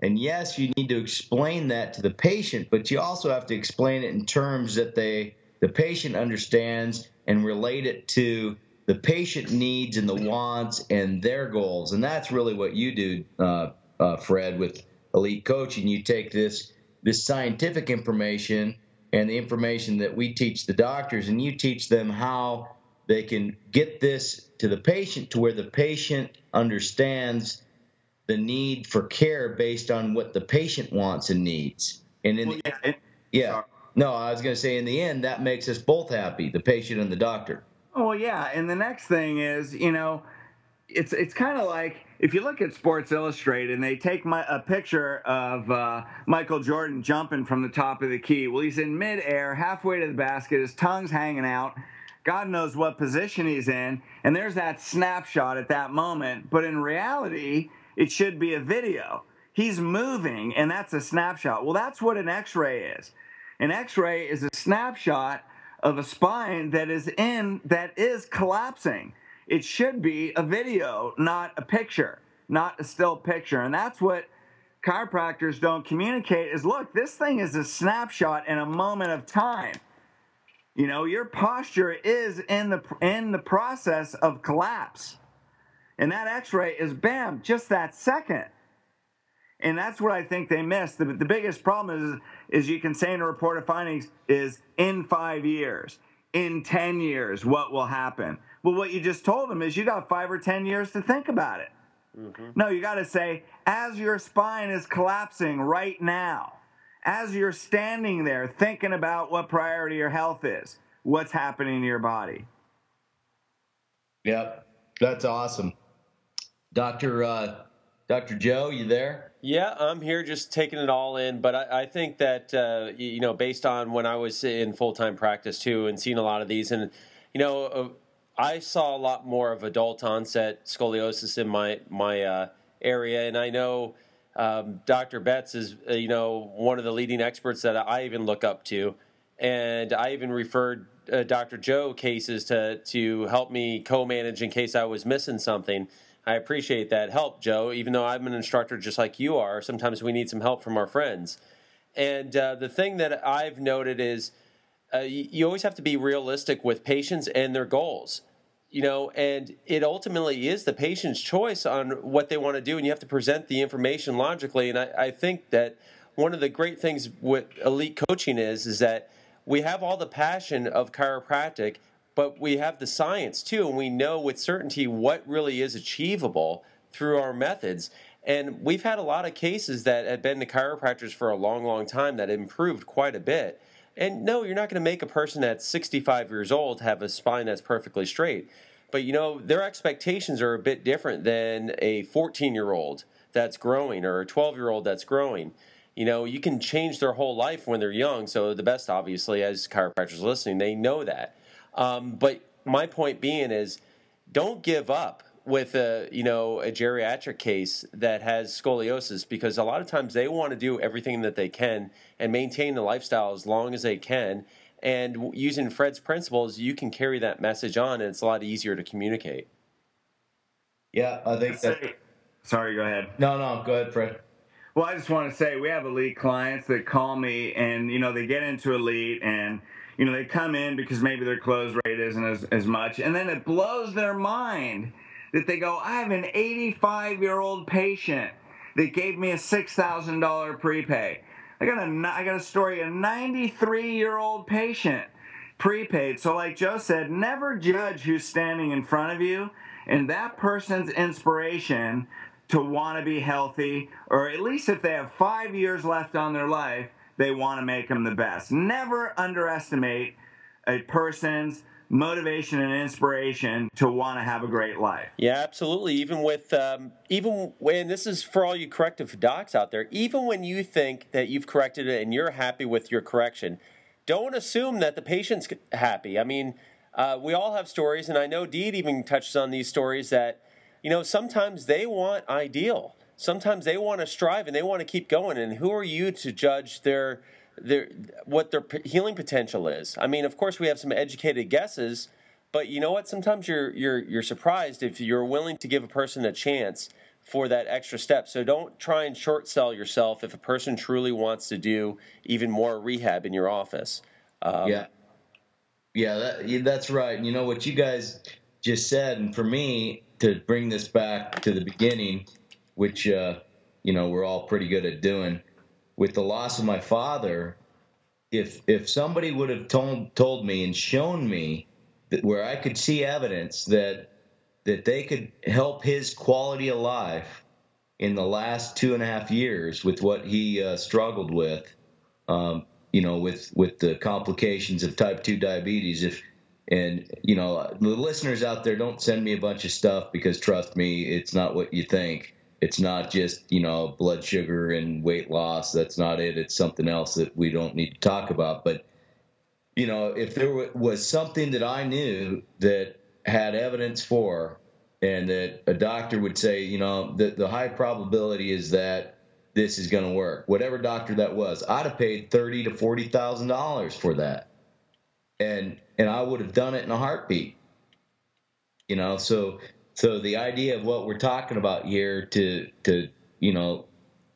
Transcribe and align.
and 0.02 0.18
yes 0.18 0.58
you 0.58 0.70
need 0.76 0.88
to 0.88 1.00
explain 1.00 1.68
that 1.68 1.94
to 1.94 2.02
the 2.02 2.10
patient 2.10 2.68
but 2.70 2.90
you 2.90 3.00
also 3.00 3.30
have 3.30 3.46
to 3.46 3.54
explain 3.54 4.02
it 4.02 4.14
in 4.14 4.26
terms 4.26 4.74
that 4.74 4.94
they 4.94 5.34
the 5.60 5.68
patient 5.68 6.16
understands 6.16 7.08
and 7.26 7.44
relate 7.44 7.86
it 7.86 8.08
to 8.08 8.56
the 8.86 8.94
patient 8.94 9.50
needs 9.50 9.96
and 9.96 10.08
the 10.08 10.14
wants 10.14 10.84
and 10.90 11.22
their 11.22 11.48
goals. 11.48 11.92
And 11.92 12.02
that's 12.04 12.30
really 12.30 12.54
what 12.54 12.74
you 12.74 12.94
do, 12.94 13.24
uh, 13.38 13.70
uh, 13.98 14.16
Fred, 14.16 14.58
with 14.58 14.82
elite 15.14 15.44
coaching. 15.44 15.88
You 15.88 16.02
take 16.02 16.30
this 16.30 16.72
this 17.02 17.24
scientific 17.24 17.88
information 17.90 18.74
and 19.12 19.30
the 19.30 19.38
information 19.38 19.98
that 19.98 20.16
we 20.16 20.34
teach 20.34 20.66
the 20.66 20.72
doctors, 20.72 21.28
and 21.28 21.40
you 21.40 21.56
teach 21.56 21.88
them 21.88 22.10
how 22.10 22.68
they 23.06 23.22
can 23.22 23.56
get 23.70 24.00
this 24.00 24.48
to 24.58 24.66
the 24.68 24.76
patient 24.76 25.30
to 25.30 25.38
where 25.40 25.52
the 25.52 25.62
patient 25.64 26.30
understands 26.52 27.62
the 28.26 28.36
need 28.36 28.86
for 28.86 29.04
care 29.04 29.50
based 29.50 29.90
on 29.90 30.14
what 30.14 30.32
the 30.32 30.40
patient 30.40 30.92
wants 30.92 31.30
and 31.30 31.44
needs. 31.44 32.02
And 32.24 32.38
in 32.40 32.48
Well, 32.48 32.58
the, 32.64 32.70
yeah, 32.70 32.90
it- 32.90 32.96
yeah. 33.32 33.62
No, 33.96 34.12
I 34.12 34.30
was 34.30 34.42
going 34.42 34.54
to 34.54 34.60
say 34.60 34.76
in 34.76 34.84
the 34.84 35.00
end, 35.00 35.24
that 35.24 35.42
makes 35.42 35.68
us 35.70 35.78
both 35.78 36.10
happy, 36.10 36.50
the 36.50 36.60
patient 36.60 37.00
and 37.00 37.10
the 37.10 37.16
doctor. 37.16 37.64
Oh 37.94 38.12
yeah, 38.12 38.50
and 38.52 38.68
the 38.68 38.76
next 38.76 39.06
thing 39.06 39.38
is, 39.38 39.74
you 39.74 39.90
know, 39.90 40.22
it's 40.86 41.14
it's 41.14 41.32
kind 41.32 41.58
of 41.58 41.66
like 41.66 42.04
if 42.18 42.34
you 42.34 42.42
look 42.42 42.60
at 42.60 42.74
Sports 42.74 43.10
Illustrated 43.10 43.72
and 43.72 43.82
they 43.82 43.96
take 43.96 44.26
my, 44.26 44.44
a 44.48 44.60
picture 44.60 45.18
of 45.20 45.70
uh, 45.70 46.02
Michael 46.26 46.60
Jordan 46.60 47.02
jumping 47.02 47.46
from 47.46 47.62
the 47.62 47.70
top 47.70 48.02
of 48.02 48.10
the 48.10 48.18
key. 48.18 48.48
Well, 48.48 48.62
he's 48.62 48.76
in 48.76 48.96
midair, 48.98 49.54
halfway 49.54 50.00
to 50.00 50.06
the 50.06 50.12
basket, 50.12 50.60
his 50.60 50.74
tongue's 50.74 51.10
hanging 51.10 51.46
out. 51.46 51.74
God 52.22 52.48
knows 52.48 52.76
what 52.76 52.98
position 52.98 53.46
he's 53.46 53.68
in, 53.68 54.02
and 54.22 54.36
there's 54.36 54.56
that 54.56 54.80
snapshot 54.80 55.56
at 55.56 55.68
that 55.68 55.90
moment. 55.90 56.50
But 56.50 56.64
in 56.64 56.82
reality, 56.82 57.70
it 57.96 58.12
should 58.12 58.38
be 58.38 58.52
a 58.52 58.60
video. 58.60 59.22
He's 59.54 59.80
moving, 59.80 60.54
and 60.54 60.70
that's 60.70 60.92
a 60.92 61.00
snapshot. 61.00 61.64
Well, 61.64 61.72
that's 61.72 62.02
what 62.02 62.18
an 62.18 62.28
X-ray 62.28 62.90
is. 62.90 63.12
An 63.58 63.70
X-ray 63.70 64.28
is 64.28 64.42
a 64.42 64.48
snapshot 64.52 65.42
of 65.82 65.98
a 65.98 66.02
spine 66.02 66.70
that 66.70 66.90
is 66.90 67.08
in 67.08 67.60
that 67.64 67.98
is 67.98 68.26
collapsing. 68.26 69.14
It 69.46 69.64
should 69.64 70.02
be 70.02 70.32
a 70.36 70.42
video, 70.42 71.14
not 71.16 71.52
a 71.56 71.62
picture, 71.62 72.18
not 72.48 72.80
a 72.80 72.84
still 72.84 73.16
picture. 73.16 73.62
And 73.62 73.72
that's 73.72 74.00
what 74.00 74.24
chiropractors 74.84 75.60
don't 75.60 75.84
communicate 75.84 76.52
is 76.52 76.64
look, 76.64 76.92
this 76.92 77.14
thing 77.14 77.40
is 77.40 77.54
a 77.54 77.64
snapshot 77.64 78.46
in 78.48 78.58
a 78.58 78.66
moment 78.66 79.10
of 79.10 79.26
time. 79.26 79.76
You 80.74 80.86
know, 80.86 81.04
your 81.04 81.24
posture 81.24 81.92
is 81.92 82.38
in 82.38 82.68
the 82.68 82.82
in 83.00 83.32
the 83.32 83.38
process 83.38 84.14
of 84.14 84.42
collapse. 84.42 85.16
And 85.98 86.12
that 86.12 86.26
x-ray 86.26 86.74
is 86.74 86.92
bam, 86.92 87.40
just 87.42 87.70
that 87.70 87.94
second. 87.94 88.44
And 89.60 89.76
that's 89.76 90.00
what 90.00 90.12
I 90.12 90.22
think 90.22 90.48
they 90.48 90.62
missed. 90.62 90.98
The, 90.98 91.06
the 91.06 91.24
biggest 91.24 91.62
problem 91.62 92.20
is, 92.50 92.60
is 92.60 92.68
you 92.68 92.78
can 92.78 92.94
say 92.94 93.14
in 93.14 93.20
a 93.20 93.26
report 93.26 93.56
of 93.56 93.66
findings 93.66 94.08
is 94.28 94.58
in 94.76 95.04
five 95.04 95.46
years, 95.46 95.98
in 96.32 96.62
10 96.62 97.00
years, 97.00 97.44
what 97.44 97.72
will 97.72 97.86
happen? 97.86 98.38
Well, 98.62 98.74
what 98.74 98.92
you 98.92 99.00
just 99.00 99.24
told 99.24 99.48
them 99.48 99.62
is 99.62 99.76
you 99.76 99.84
got 99.84 100.08
five 100.08 100.30
or 100.30 100.38
10 100.38 100.66
years 100.66 100.90
to 100.92 101.00
think 101.00 101.28
about 101.28 101.60
it. 101.60 101.68
No, 102.54 102.68
you 102.68 102.80
got 102.80 102.94
to 102.94 103.04
say, 103.04 103.44
as 103.66 103.98
your 103.98 104.18
spine 104.18 104.70
is 104.70 104.86
collapsing 104.86 105.60
right 105.60 106.00
now, 106.00 106.54
as 107.04 107.34
you're 107.34 107.52
standing 107.52 108.24
there 108.24 108.48
thinking 108.58 108.92
about 108.92 109.30
what 109.30 109.48
priority 109.48 109.96
your 109.96 110.08
health 110.08 110.44
is, 110.44 110.78
what's 111.02 111.30
happening 111.30 111.82
to 111.82 111.86
your 111.86 111.98
body. 111.98 112.46
Yep, 114.24 114.66
that's 114.98 115.24
awesome. 115.24 115.74
Doctor 116.72 117.22
uh, 117.22 117.54
Doctor 118.08 118.34
Joe, 118.34 118.70
you 118.70 118.86
there? 118.86 119.32
Yeah, 119.46 119.76
I'm 119.78 120.00
here 120.00 120.24
just 120.24 120.52
taking 120.52 120.80
it 120.80 120.90
all 120.90 121.16
in. 121.16 121.40
But 121.40 121.54
I, 121.54 121.82
I 121.82 121.86
think 121.86 122.18
that, 122.18 122.52
uh, 122.52 122.90
you 122.96 123.20
know, 123.20 123.32
based 123.32 123.64
on 123.64 123.92
when 123.92 124.04
I 124.04 124.16
was 124.16 124.42
in 124.42 124.72
full 124.72 124.92
time 124.92 125.14
practice 125.14 125.60
too 125.60 125.86
and 125.86 126.00
seeing 126.00 126.18
a 126.18 126.22
lot 126.22 126.42
of 126.42 126.48
these, 126.48 126.72
and, 126.72 126.90
you 127.32 127.38
know, 127.38 127.64
uh, 127.66 127.88
I 128.36 128.58
saw 128.58 128.96
a 128.96 128.98
lot 128.98 129.24
more 129.24 129.52
of 129.52 129.62
adult 129.62 130.02
onset 130.02 130.66
scoliosis 130.66 131.38
in 131.38 131.46
my, 131.46 131.78
my 131.88 132.22
uh, 132.22 132.48
area. 132.82 133.28
And 133.28 133.38
I 133.38 133.50
know 133.50 133.94
um, 134.34 134.80
Dr. 134.84 135.20
Betz 135.20 135.54
is, 135.54 135.76
uh, 135.88 135.92
you 135.92 136.08
know, 136.08 136.50
one 136.56 136.78
of 136.78 136.84
the 136.84 136.92
leading 136.92 137.20
experts 137.20 137.62
that 137.62 137.76
I 137.76 138.04
even 138.04 138.24
look 138.24 138.42
up 138.42 138.64
to. 138.64 138.96
And 139.38 139.92
I 139.92 140.12
even 140.12 140.32
referred 140.32 140.88
uh, 141.12 141.22
Dr. 141.22 141.56
Joe 141.56 141.94
cases 141.94 142.46
to, 142.46 142.78
to 142.78 143.26
help 143.26 143.52
me 143.52 143.78
co 143.78 144.04
manage 144.04 144.42
in 144.42 144.50
case 144.50 144.74
I 144.74 144.86
was 144.86 145.06
missing 145.06 145.38
something. 145.38 145.86
I 146.26 146.34
appreciate 146.34 146.90
that 146.90 147.10
help, 147.10 147.40
Joe. 147.40 147.72
Even 147.72 147.92
though 147.92 148.04
I'm 148.04 148.26
an 148.26 148.34
instructor 148.34 148.76
just 148.76 148.98
like 148.98 149.20
you 149.20 149.36
are, 149.36 149.62
sometimes 149.62 150.02
we 150.02 150.10
need 150.10 150.28
some 150.28 150.40
help 150.40 150.62
from 150.62 150.76
our 150.76 150.88
friends. 150.88 151.38
And 151.94 152.36
uh, 152.36 152.56
the 152.56 152.68
thing 152.68 152.96
that 152.96 153.24
I've 153.26 153.60
noted 153.60 154.00
is 154.00 154.32
uh, 154.92 154.98
you, 154.98 155.46
always 155.46 155.62
have 155.62 155.76
to 155.76 155.82
be 155.82 155.96
realistic 155.96 156.64
with 156.64 156.82
patients 156.82 157.28
and 157.28 157.54
their 157.54 157.64
goals. 157.64 158.22
You 158.70 158.82
know, 158.82 159.10
and 159.10 159.54
it 159.66 159.84
ultimately 159.84 160.48
is 160.48 160.64
the 160.64 160.72
patient's 160.72 161.20
choice 161.20 161.64
on 161.64 161.90
what 162.02 162.28
they 162.28 162.36
want 162.36 162.56
to 162.56 162.60
do, 162.60 162.76
and 162.76 162.84
you 162.84 162.90
have 162.90 162.98
to 162.98 163.06
present 163.06 163.46
the 163.46 163.62
information 163.62 164.16
logically. 164.16 164.68
And 164.68 164.78
I, 164.78 164.88
I 164.98 165.10
think 165.12 165.50
that 165.50 165.76
one 166.16 166.34
of 166.34 166.40
the 166.40 166.48
great 166.48 166.80
things 166.80 167.08
with 167.20 167.46
elite 167.64 168.00
coaching 168.08 168.36
is 168.36 168.66
is 168.66 168.80
that 168.80 169.10
we 169.46 169.60
have 169.60 169.82
all 169.82 169.96
the 169.96 170.06
passion 170.06 170.66
of 170.66 170.90
chiropractic, 170.90 171.76
but 172.16 172.40
we 172.40 172.56
have 172.56 172.80
the 172.80 172.86
science 172.86 173.44
too, 173.44 173.68
and 173.68 173.76
we 173.76 173.90
know 173.90 174.18
with 174.18 174.40
certainty 174.40 174.88
what 174.88 175.22
really 175.28 175.62
is 175.62 175.76
achievable 175.76 176.64
through 176.90 177.18
our 177.18 177.32
methods. 177.32 177.90
And 178.24 178.62
we've 178.62 178.82
had 178.82 178.98
a 178.98 179.02
lot 179.02 179.26
of 179.26 179.34
cases 179.34 179.84
that 179.84 180.06
have 180.06 180.22
been 180.22 180.40
to 180.40 180.46
chiropractors 180.46 181.12
for 181.12 181.30
a 181.30 181.36
long, 181.36 181.62
long 181.62 181.86
time 181.86 182.16
that 182.16 182.30
improved 182.30 182.86
quite 182.86 183.14
a 183.14 183.20
bit. 183.20 183.60
And 183.96 184.24
no, 184.24 184.42
you're 184.42 184.56
not 184.56 184.70
going 184.70 184.82
to 184.82 184.90
make 184.90 185.02
a 185.02 185.06
person 185.06 185.42
that's 185.42 185.64
65 185.66 186.30
years 186.30 186.50
old 186.50 186.80
have 186.80 187.02
a 187.02 187.08
spine 187.08 187.46
that's 187.46 187.60
perfectly 187.60 188.06
straight. 188.06 188.50
But 188.90 189.04
you 189.04 189.12
know, 189.12 189.38
their 189.38 189.62
expectations 189.62 190.40
are 190.40 190.54
a 190.54 190.58
bit 190.58 190.84
different 190.84 191.24
than 191.24 191.72
a 191.78 192.02
14 192.04 192.54
year 192.54 192.72
old 192.72 193.04
that's 193.32 193.58
growing 193.58 194.06
or 194.06 194.20
a 194.20 194.26
12 194.26 194.56
year 194.56 194.70
old 194.70 194.84
that's 194.84 195.04
growing. 195.04 195.52
You 195.94 196.06
know, 196.06 196.24
you 196.24 196.40
can 196.40 196.60
change 196.60 196.98
their 196.98 197.12
whole 197.12 197.36
life 197.36 197.66
when 197.66 197.80
they're 197.80 197.92
young. 197.92 198.26
So 198.26 198.54
the 198.54 198.62
best, 198.62 198.88
obviously, 198.88 199.42
as 199.42 199.68
chiropractors 199.68 200.20
listening, 200.20 200.58
they 200.58 200.74
know 200.74 201.04
that. 201.04 201.36
Um, 201.76 202.12
but 202.12 202.40
my 202.64 202.86
point 202.86 203.20
being 203.20 203.50
is, 203.50 203.78
don't 204.30 204.62
give 204.62 204.90
up 204.90 205.22
with 205.44 205.76
a 205.76 206.08
you 206.10 206.24
know 206.24 206.60
a 206.60 206.72
geriatric 206.72 207.38
case 207.38 207.84
that 207.92 208.20
has 208.22 208.50
scoliosis 208.50 209.28
because 209.28 209.56
a 209.56 209.62
lot 209.62 209.80
of 209.80 209.86
times 209.86 210.12
they 210.12 210.26
want 210.26 210.50
to 210.50 210.56
do 210.56 210.80
everything 210.80 211.22
that 211.22 211.36
they 211.36 211.48
can 211.48 211.90
and 212.18 212.32
maintain 212.32 212.74
the 212.74 212.82
lifestyle 212.82 213.32
as 213.32 213.46
long 213.46 213.72
as 213.74 213.82
they 213.82 213.96
can. 213.96 214.44
And 214.82 215.32
using 215.34 215.70
Fred's 215.70 216.00
principles, 216.00 216.58
you 216.58 216.74
can 216.74 216.90
carry 216.90 217.18
that 217.20 217.40
message 217.40 217.76
on, 217.76 218.00
and 218.00 218.10
it's 218.10 218.20
a 218.20 218.26
lot 218.26 218.42
easier 218.42 218.76
to 218.76 218.82
communicate. 218.82 219.48
Yeah, 220.92 221.20
I 221.24 221.36
think 221.36 221.60
that. 221.60 221.96
Sorry, 222.42 222.74
go 222.76 222.82
ahead. 222.82 223.10
No, 223.18 223.36
no, 223.38 223.62
go 223.66 223.74
ahead, 223.74 223.92
Fred. 223.92 224.20
Well, 224.76 224.84
I 224.84 224.94
just 224.94 225.10
want 225.10 225.30
to 225.30 225.36
say 225.36 225.58
we 225.58 225.68
have 225.68 225.84
elite 225.86 226.16
clients 226.16 226.66
that 226.68 226.86
call 226.86 227.16
me 227.16 227.54
and, 227.54 227.90
you 227.90 227.98
know, 227.98 228.12
they 228.12 228.26
get 228.26 228.42
into 228.42 228.74
elite 228.74 229.22
and, 229.22 229.60
you 229.96 230.04
know, 230.04 230.12
they 230.12 230.24
come 230.24 230.54
in 230.54 230.76
because 230.76 231.02
maybe 231.02 231.24
their 231.24 231.38
close 231.38 231.76
rate 231.84 232.00
isn't 232.00 232.24
as, 232.24 232.44
as 232.44 232.66
much. 232.66 232.98
And 232.98 233.14
then 233.14 233.28
it 233.28 233.44
blows 233.44 233.94
their 233.94 234.14
mind 234.14 234.92
that 235.32 235.46
they 235.46 235.58
go, 235.58 235.78
I 235.78 236.00
have 236.00 236.10
an 236.10 236.26
85 236.32 237.22
year 237.22 237.40
old 237.40 237.66
patient 237.66 238.32
that 238.76 238.92
gave 238.92 239.18
me 239.18 239.30
a 239.30 239.36
$6,000 239.36 240.60
prepay. 240.60 241.20
I 241.58 241.64
got 241.64 241.78
a, 241.78 242.08
I 242.08 242.24
got 242.24 242.36
a 242.36 242.40
story, 242.40 242.82
a 242.82 242.90
93 242.90 243.96
year 243.96 244.18
old 244.18 244.46
patient 244.46 245.06
prepaid. 245.58 246.20
So, 246.20 246.34
like 246.34 246.56
Joe 246.56 246.76
said, 246.76 247.10
never 247.10 247.56
judge 247.56 248.02
who's 248.02 248.24
standing 248.24 248.72
in 248.72 248.84
front 248.84 249.12
of 249.12 249.22
you 249.22 249.50
and 249.86 250.10
that 250.10 250.36
person's 250.36 250.90
inspiration 250.90 252.06
to 252.48 252.60
want 252.60 252.98
to 252.98 253.04
be 253.04 253.20
healthy, 253.20 253.90
or 254.08 254.28
at 254.28 254.40
least 254.40 254.68
if 254.68 254.82
they 254.82 254.92
have 254.92 255.12
five 255.12 255.54
years 255.54 255.84
left 255.84 256.14
on 256.14 256.32
their 256.32 256.48
life, 256.48 256.88
they 257.16 257.30
want 257.30 257.60
to 257.60 257.64
make 257.64 257.88
them 257.88 258.04
the 258.04 258.14
best. 258.14 258.52
Never 258.52 259.18
underestimate 259.18 260.16
a 260.66 260.80
person's 260.80 261.62
motivation 261.88 262.60
and 262.60 262.72
inspiration 262.72 263.68
to 263.76 263.88
want 263.88 264.18
to 264.18 264.22
have 264.22 264.42
a 264.42 264.48
great 264.48 264.78
life. 264.78 265.08
Yeah, 265.16 265.36
absolutely. 265.36 265.94
Even 265.94 266.22
with 266.22 266.52
um, 266.52 266.92
even 267.08 267.52
when 267.58 267.88
this 267.88 268.06
is 268.06 268.22
for 268.22 268.44
all 268.44 268.56
you 268.56 268.68
corrective 268.68 269.18
docs 269.20 269.54
out 269.54 269.70
there, 269.70 269.86
even 269.90 270.26
when 270.26 270.42
you 270.42 270.62
think 270.62 271.12
that 271.12 271.28
you've 271.28 271.46
corrected 271.46 271.86
it 271.86 272.02
and 272.02 272.12
you're 272.12 272.32
happy 272.32 272.64
with 272.64 272.90
your 272.90 273.02
correction, 273.02 273.58
don't 274.04 274.34
assume 274.34 274.80
that 274.80 274.96
the 274.96 275.02
patient's 275.02 275.48
happy. 275.72 276.18
I 276.18 276.24
mean, 276.24 276.54
uh, 276.94 277.18
we 277.20 277.34
all 277.34 277.54
have 277.54 277.68
stories, 277.68 278.08
and 278.08 278.16
I 278.18 278.26
know 278.26 278.46
Deed 278.46 278.74
even 278.74 279.04
touches 279.04 279.36
on 279.36 279.50
these 279.50 279.68
stories 279.68 280.10
that 280.10 280.40
you 280.82 280.90
know 280.90 281.02
sometimes 281.02 281.66
they 281.66 281.86
want 281.86 282.28
ideal, 282.28 282.96
sometimes 283.16 283.64
they 283.64 283.76
want 283.76 284.00
to 284.00 284.06
strive 284.06 284.46
and 284.46 284.54
they 284.54 284.62
want 284.62 284.80
to 284.80 284.84
keep 284.84 285.08
going. 285.08 285.38
And 285.38 285.54
who 285.54 285.70
are 285.72 285.84
you 285.84 286.12
to 286.12 286.32
judge 286.32 286.82
their 286.82 287.20
their 287.58 287.88
what 288.24 288.50
their 288.50 288.64
healing 288.84 289.14
potential 289.14 289.68
is. 289.68 289.96
I 289.98 290.06
mean, 290.06 290.24
of 290.24 290.36
course, 290.36 290.58
we 290.58 290.66
have 290.68 290.78
some 290.78 290.92
educated 290.92 291.48
guesses, 291.48 292.08
but 292.52 292.68
you 292.68 292.80
know 292.80 292.92
what? 292.92 293.08
Sometimes 293.08 293.48
you're 293.48 293.70
you're 293.74 293.98
you're 293.98 294.22
surprised 294.22 294.82
if 294.82 295.00
you're 295.00 295.24
willing 295.24 295.56
to 295.58 295.68
give 295.68 295.82
a 295.82 295.88
person 295.88 296.24
a 296.24 296.32
chance 296.32 296.88
for 297.24 297.48
that 297.48 297.66
extra 297.68 297.98
step. 297.98 298.28
So 298.28 298.44
don't 298.44 298.78
try 298.78 299.04
and 299.04 299.16
short 299.16 299.48
sell 299.48 299.74
yourself 299.74 300.22
if 300.22 300.32
a 300.34 300.38
person 300.38 300.76
truly 300.76 301.12
wants 301.12 301.48
to 301.48 301.58
do 301.58 301.98
even 302.24 302.50
more 302.50 302.80
rehab 302.80 303.26
in 303.26 303.32
your 303.32 303.48
office. 303.48 304.02
Um, 304.42 304.68
yeah, 304.68 304.86
yeah, 305.94 306.18
that, 306.18 306.64
that's 306.64 306.90
right. 306.90 307.16
And 307.16 307.26
you 307.26 307.32
know 307.32 307.44
what 307.44 307.66
you 307.66 307.72
guys 307.72 308.20
just 308.62 308.88
said, 308.88 309.18
and 309.18 309.34
for 309.34 309.44
me 309.44 310.02
to 310.18 310.40
bring 310.46 310.68
this 310.68 310.88
back 310.88 311.40
to 311.42 311.52
the 311.52 311.64
beginning, 311.64 312.26
which 312.76 313.08
uh, 313.08 313.40
you 313.84 313.92
know 313.94 314.08
we're 314.08 314.24
all 314.24 314.46
pretty 314.46 314.68
good 314.68 314.86
at 314.86 315.02
doing 315.02 315.40
with 315.96 316.14
the 316.14 316.22
loss 316.22 316.58
of 316.58 316.64
my 316.64 316.80
father, 316.80 317.56
if 318.32 318.60
if 318.68 318.88
somebody 318.88 319.32
would 319.32 319.50
have 319.50 319.68
told 319.68 320.14
told 320.16 320.46
me 320.46 320.64
and 320.64 320.76
shown 320.76 321.28
me 321.28 321.66
that 322.10 322.24
where 322.24 322.44
I 322.44 322.56
could 322.56 322.78
see 322.78 323.04
evidence 323.04 323.64
that 323.66 324.06
that 324.66 324.84
they 324.84 325.04
could 325.04 325.30
help 325.44 325.84
his 325.84 326.14
quality 326.14 326.68
of 326.68 326.78
life 326.78 327.42
in 327.98 328.14
the 328.14 328.26
last 328.26 328.76
two 328.76 328.94
and 328.94 329.02
a 329.02 329.06
half 329.06 329.30
years 329.30 329.84
with 329.84 330.02
what 330.02 330.26
he 330.26 330.62
uh, 330.62 330.76
struggled 330.76 331.32
with, 331.32 331.64
um, 332.28 332.64
you 332.92 333.02
know, 333.02 333.18
with 333.18 333.50
with 333.56 333.78
the 333.80 333.96
complications 333.96 334.82
of 334.84 334.96
type 334.96 335.22
two 335.22 335.36
diabetes. 335.38 336.02
If 336.04 336.22
and 336.70 337.06
you 337.22 337.36
know 337.36 337.68
the 337.80 337.88
listeners 337.90 338.42
out 338.42 338.64
there, 338.64 338.76
don't 338.76 339.00
send 339.02 339.24
me 339.24 339.32
a 339.34 339.38
bunch 339.38 339.64
of 339.64 339.72
stuff 339.72 340.08
because 340.12 340.40
trust 340.40 340.76
me, 340.76 341.04
it's 341.04 341.34
not 341.34 341.54
what 341.54 341.72
you 341.72 341.84
think 341.84 342.32
it's 342.60 342.80
not 342.80 343.10
just 343.10 343.44
you 343.50 343.60
know 343.60 343.96
blood 343.98 344.24
sugar 344.24 344.70
and 344.72 345.02
weight 345.04 345.30
loss. 345.30 345.72
That's 345.72 345.98
not 345.98 346.20
it. 346.20 346.38
It's 346.38 346.56
something 346.56 346.88
else 346.88 347.14
that 347.14 347.36
we 347.36 347.50
don't 347.50 347.74
need 347.76 347.90
to 347.90 348.00
talk 348.00 348.30
about. 348.30 348.64
But 348.64 348.82
you 349.76 349.86
know 349.86 350.08
if 350.08 350.34
there 350.34 350.52
was 350.74 351.06
something 351.06 351.52
that 351.52 351.62
i 351.62 351.84
knew 351.84 352.42
that 352.58 352.96
had 353.26 353.54
evidence 353.54 354.02
for 354.02 354.58
and 355.02 355.28
that 355.28 355.62
a 355.66 355.74
doctor 355.74 356.18
would 356.20 356.36
say 356.38 356.62
you 356.62 356.78
know 356.78 357.14
the, 357.16 357.30
the 357.36 357.48
high 357.48 357.68
probability 357.68 358.52
is 358.52 358.70
that 358.70 359.14
this 359.54 359.78
is 359.78 359.86
going 359.88 360.04
to 360.04 360.10
work 360.10 360.44
whatever 360.48 360.78
doctor 360.78 361.14
that 361.14 361.34
was 361.34 361.62
i'd 361.68 361.86
have 361.86 361.98
paid 361.98 362.30
thirty 362.30 362.64
to 362.64 362.70
forty 362.74 363.04
thousand 363.08 363.48
dollars 363.48 363.94
for 363.96 364.14
that. 364.14 364.48
And 365.40 365.76
and 365.98 366.08
i 366.08 366.22
would 366.22 366.40
have 366.40 366.52
done 366.52 366.74
it 366.74 366.84
in 366.84 366.90
a 366.90 366.98
heartbeat. 366.98 367.56
You 368.88 368.96
know 368.96 369.18
so 369.18 369.60
so 369.96 370.18
the 370.18 370.36
idea 370.36 370.76
of 370.76 370.84
what 370.84 371.06
we're 371.06 371.18
talking 371.18 371.56
about 371.56 371.86
here 371.86 372.26
to 372.26 372.68
to 372.84 373.08
you 373.40 373.52
know 373.52 373.86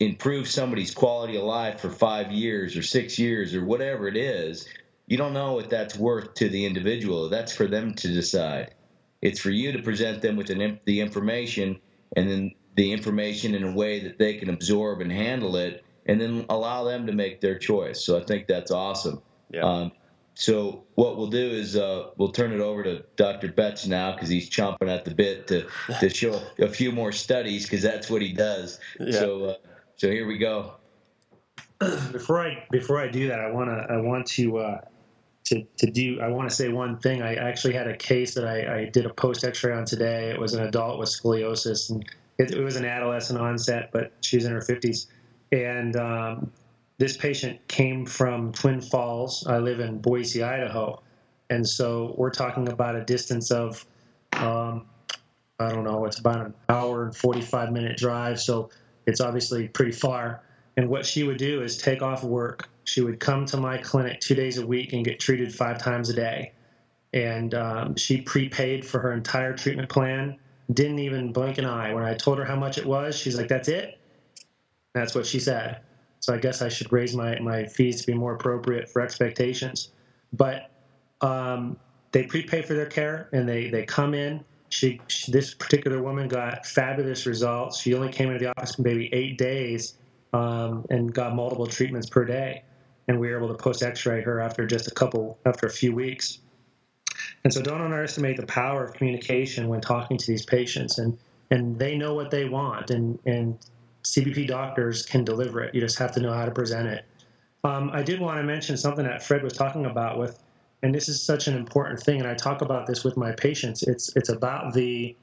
improve 0.01 0.49
somebody's 0.49 0.93
quality 0.93 1.37
of 1.37 1.45
life 1.45 1.81
for 1.81 1.91
five 1.91 2.33
years 2.33 2.77
or 2.77 2.83
six 2.83 3.19
years 3.19 3.55
or 3.55 3.65
whatever 3.65 4.09
it 4.09 4.17
is, 4.17 4.67
you 5.07 5.19
don't 5.19 5.35
know 5.35 5.53
what 5.53 5.69
that's 5.69 5.97
worth 5.97 6.33
to 6.35 6.49
the 6.49 6.65
individual. 6.65 7.29
That's 7.29 7.55
for 7.55 7.67
them 7.67 7.95
to 7.95 8.09
decide. 8.09 8.75
It's 9.21 9.39
for 9.39 9.51
you 9.51 9.71
to 9.73 9.83
present 9.83 10.23
them 10.23 10.37
with 10.37 10.49
an, 10.49 10.81
the 10.87 11.01
information 11.01 11.79
and 12.17 12.31
then 12.31 12.55
the 12.77 12.93
information 12.93 13.55
in 13.55 13.63
a 13.63 13.73
way 13.73 14.01
that 14.01 14.19
they 14.19 14.39
can 14.39 14.49
absorb 14.49 15.03
and 15.03 15.13
handle 15.13 15.57
it, 15.57 15.85
and 16.07 16.19
then 16.19 16.47
allow 16.49 16.85
them 16.85 17.07
to 17.07 17.13
make 17.13 17.43
their 17.43 17.59
choice. 17.59 18.03
So 18.03 18.19
I 18.19 18.25
think 18.25 18.47
that's 18.47 18.71
awesome. 18.71 19.21
Yeah. 19.53 19.61
Um, 19.63 19.93
so 20.41 20.85
what 20.95 21.19
we'll 21.19 21.27
do 21.27 21.51
is 21.51 21.77
uh, 21.77 22.13
we'll 22.17 22.33
turn 22.33 22.51
it 22.51 22.61
over 22.61 22.83
to 22.83 23.05
Dr. 23.17 23.53
Betz 23.53 23.87
now 23.87 24.13
because 24.13 24.31
he's 24.31 24.49
chomping 24.49 24.89
at 24.89 25.05
the 25.05 25.15
bit 25.15 25.47
to, 25.49 25.67
to 26.01 26.09
show 26.09 26.41
a 26.59 26.67
few 26.67 26.93
more 26.93 27.13
studies 27.13 27.65
because 27.65 27.83
that's 27.83 28.09
what 28.09 28.23
he 28.23 28.33
does. 28.33 28.81
Yeah. 28.99 29.19
So 29.19 29.45
uh, 29.45 29.55
so 29.97 30.11
here 30.11 30.27
we 30.27 30.39
go. 30.39 30.77
Before 31.79 32.41
I 32.41 32.65
before 32.71 32.99
I 32.99 33.09
do 33.09 33.29
that, 33.29 33.39
I 33.39 33.51
want 33.51 33.69
to 33.69 33.93
I 33.93 33.99
want 33.99 34.27
to 34.29 34.57
uh, 34.57 34.81
to 35.45 35.63
to 35.77 35.91
do 35.91 36.19
I 36.23 36.29
want 36.29 36.49
to 36.49 36.57
say 36.57 36.71
one 36.71 36.97
thing. 36.97 37.21
I 37.21 37.35
actually 37.35 37.75
had 37.75 37.87
a 37.87 37.97
case 37.99 38.33
that 38.33 38.47
I, 38.47 38.79
I 38.79 38.85
did 38.87 39.05
a 39.05 39.13
post 39.13 39.45
X-ray 39.45 39.75
on 39.75 39.85
today. 39.85 40.31
It 40.31 40.41
was 40.41 40.55
an 40.55 40.65
adult 40.65 40.99
with 40.99 41.11
scoliosis, 41.11 41.91
and 41.91 42.03
it, 42.39 42.53
it 42.53 42.65
was 42.65 42.77
an 42.77 42.87
adolescent 42.87 43.39
onset, 43.39 43.91
but 43.93 44.15
she's 44.23 44.47
in 44.47 44.53
her 44.53 44.61
50s, 44.61 45.09
and 45.53 45.97
um, 45.97 46.51
this 47.01 47.17
patient 47.17 47.67
came 47.67 48.05
from 48.05 48.53
Twin 48.53 48.83
Falls. 48.83 49.47
I 49.47 49.57
live 49.57 49.81
in 49.81 50.03
Boise, 50.03 50.43
Idaho. 50.43 51.01
And 51.49 51.67
so 51.67 52.15
we're 52.19 52.31
talking 52.31 52.69
about 52.69 52.95
a 52.95 53.03
distance 53.03 53.51
of, 53.51 53.87
um, 54.35 54.85
I 55.59 55.71
don't 55.71 55.85
know, 55.85 56.05
it's 56.05 56.19
about 56.19 56.45
an 56.45 56.55
hour 56.69 57.05
and 57.05 57.17
45 57.17 57.73
minute 57.73 57.97
drive. 57.97 58.39
So 58.39 58.69
it's 59.07 59.23
obviously 59.23 59.67
pretty 59.67 59.93
far. 59.93 60.43
And 60.77 60.91
what 60.91 61.07
she 61.07 61.23
would 61.23 61.39
do 61.39 61.63
is 61.63 61.79
take 61.79 62.03
off 62.03 62.23
work. 62.23 62.69
She 62.85 63.01
would 63.01 63.19
come 63.19 63.47
to 63.47 63.57
my 63.57 63.79
clinic 63.79 64.21
two 64.21 64.35
days 64.35 64.59
a 64.59 64.67
week 64.67 64.93
and 64.93 65.03
get 65.03 65.19
treated 65.19 65.55
five 65.55 65.79
times 65.79 66.11
a 66.11 66.15
day. 66.15 66.53
And 67.15 67.55
um, 67.55 67.97
she 67.97 68.21
prepaid 68.21 68.87
for 68.87 69.01
her 69.01 69.15
entire 69.15 69.55
treatment 69.55 69.89
plan, 69.89 70.37
didn't 70.71 70.99
even 70.99 71.33
blink 71.33 71.57
an 71.57 71.65
eye. 71.65 71.95
When 71.95 72.05
I 72.05 72.13
told 72.13 72.37
her 72.37 72.45
how 72.45 72.57
much 72.57 72.77
it 72.77 72.85
was, 72.85 73.17
she's 73.17 73.39
like, 73.39 73.49
that's 73.49 73.69
it? 73.69 73.99
That's 74.93 75.15
what 75.15 75.25
she 75.25 75.41
said. 75.41 75.81
So 76.21 76.35
I 76.35 76.39
guess 76.39 76.63
I 76.63 76.69
should 76.69 76.93
raise 76.93 77.15
my, 77.17 77.39
my 77.41 77.65
fees 77.65 78.01
to 78.03 78.07
be 78.07 78.15
more 78.15 78.35
appropriate 78.35 78.89
for 78.89 79.01
expectations. 79.03 79.91
But 80.33 80.71
um, 81.21 81.77
they 82.13 82.25
prepay 82.25 82.63
for 82.63 82.75
their 82.75 82.87
care 82.87 83.29
and 83.33 83.49
they, 83.49 83.71
they 83.71 83.85
come 83.85 84.15
in. 84.15 84.45
She, 84.69 85.01
she, 85.09 85.33
this 85.33 85.55
particular 85.55 86.03
woman 86.03 86.29
got 86.29 86.67
fabulous 86.67 87.27
results. 87.27 87.81
She 87.81 87.95
only 87.95 88.13
came 88.13 88.29
into 88.31 88.39
the 88.39 88.51
office 88.57 88.77
for 88.77 88.83
maybe 88.83 89.13
eight 89.13 89.39
days 89.39 89.95
um, 90.33 90.87
and 90.91 91.13
got 91.13 91.35
multiple 91.35 91.67
treatments 91.67 92.09
per 92.09 92.25
day. 92.25 92.63
And 93.09 93.19
we 93.19 93.31
were 93.31 93.37
able 93.39 93.49
to 93.49 93.55
post 93.55 93.83
X-ray 93.83 94.23
her 94.23 94.41
after 94.41 94.67
just 94.67 94.87
a 94.87 94.93
couple, 94.93 95.39
after 95.45 95.67
a 95.67 95.71
few 95.71 95.93
weeks. 95.95 96.39
And 97.43 97.53
so 97.53 97.61
don't 97.63 97.81
underestimate 97.81 98.37
the 98.37 98.47
power 98.47 98.85
of 98.85 98.95
communication 98.95 99.69
when 99.69 99.81
talking 99.81 100.17
to 100.17 100.27
these 100.27 100.45
patients. 100.45 100.99
And 100.99 101.19
and 101.51 101.79
they 101.79 101.97
know 101.97 102.15
what 102.15 102.31
they 102.31 102.45
want. 102.45 102.91
And 102.91 103.19
and 103.27 103.59
CBP 104.05 104.47
doctors 104.47 105.05
can 105.05 105.25
deliver 105.25 105.63
it. 105.63 105.75
You 105.75 105.81
just 105.81 105.99
have 105.99 106.13
to 106.13 106.21
know 106.21 106.33
how 106.33 106.45
to 106.45 106.51
present 106.51 106.89
it. 106.89 107.05
Um, 107.65 107.91
I 107.93 108.03
did 108.03 108.21
want 108.21 108.39
to 108.39 108.43
mention 108.43 108.77
something 108.77 109.05
that 109.05 109.23
Fred 109.23 109.43
was 109.43 109.53
talking 109.53 109.87
about 109.87 110.19
with, 110.19 110.43
and 110.83 110.95
this 110.95 111.09
is 111.09 111.23
such 111.23 111.47
an 111.47 111.57
important 111.57 112.01
thing, 112.01 112.21
and 112.21 112.29
I 112.29 112.35
talk 112.35 112.63
about 112.63 112.87
this 112.87 113.05
with 113.05 113.17
my 113.17 113.33
patients. 113.33 113.83
It's 113.83 114.15
it's 114.17 114.31
about 114.31 114.73
the 114.73 115.15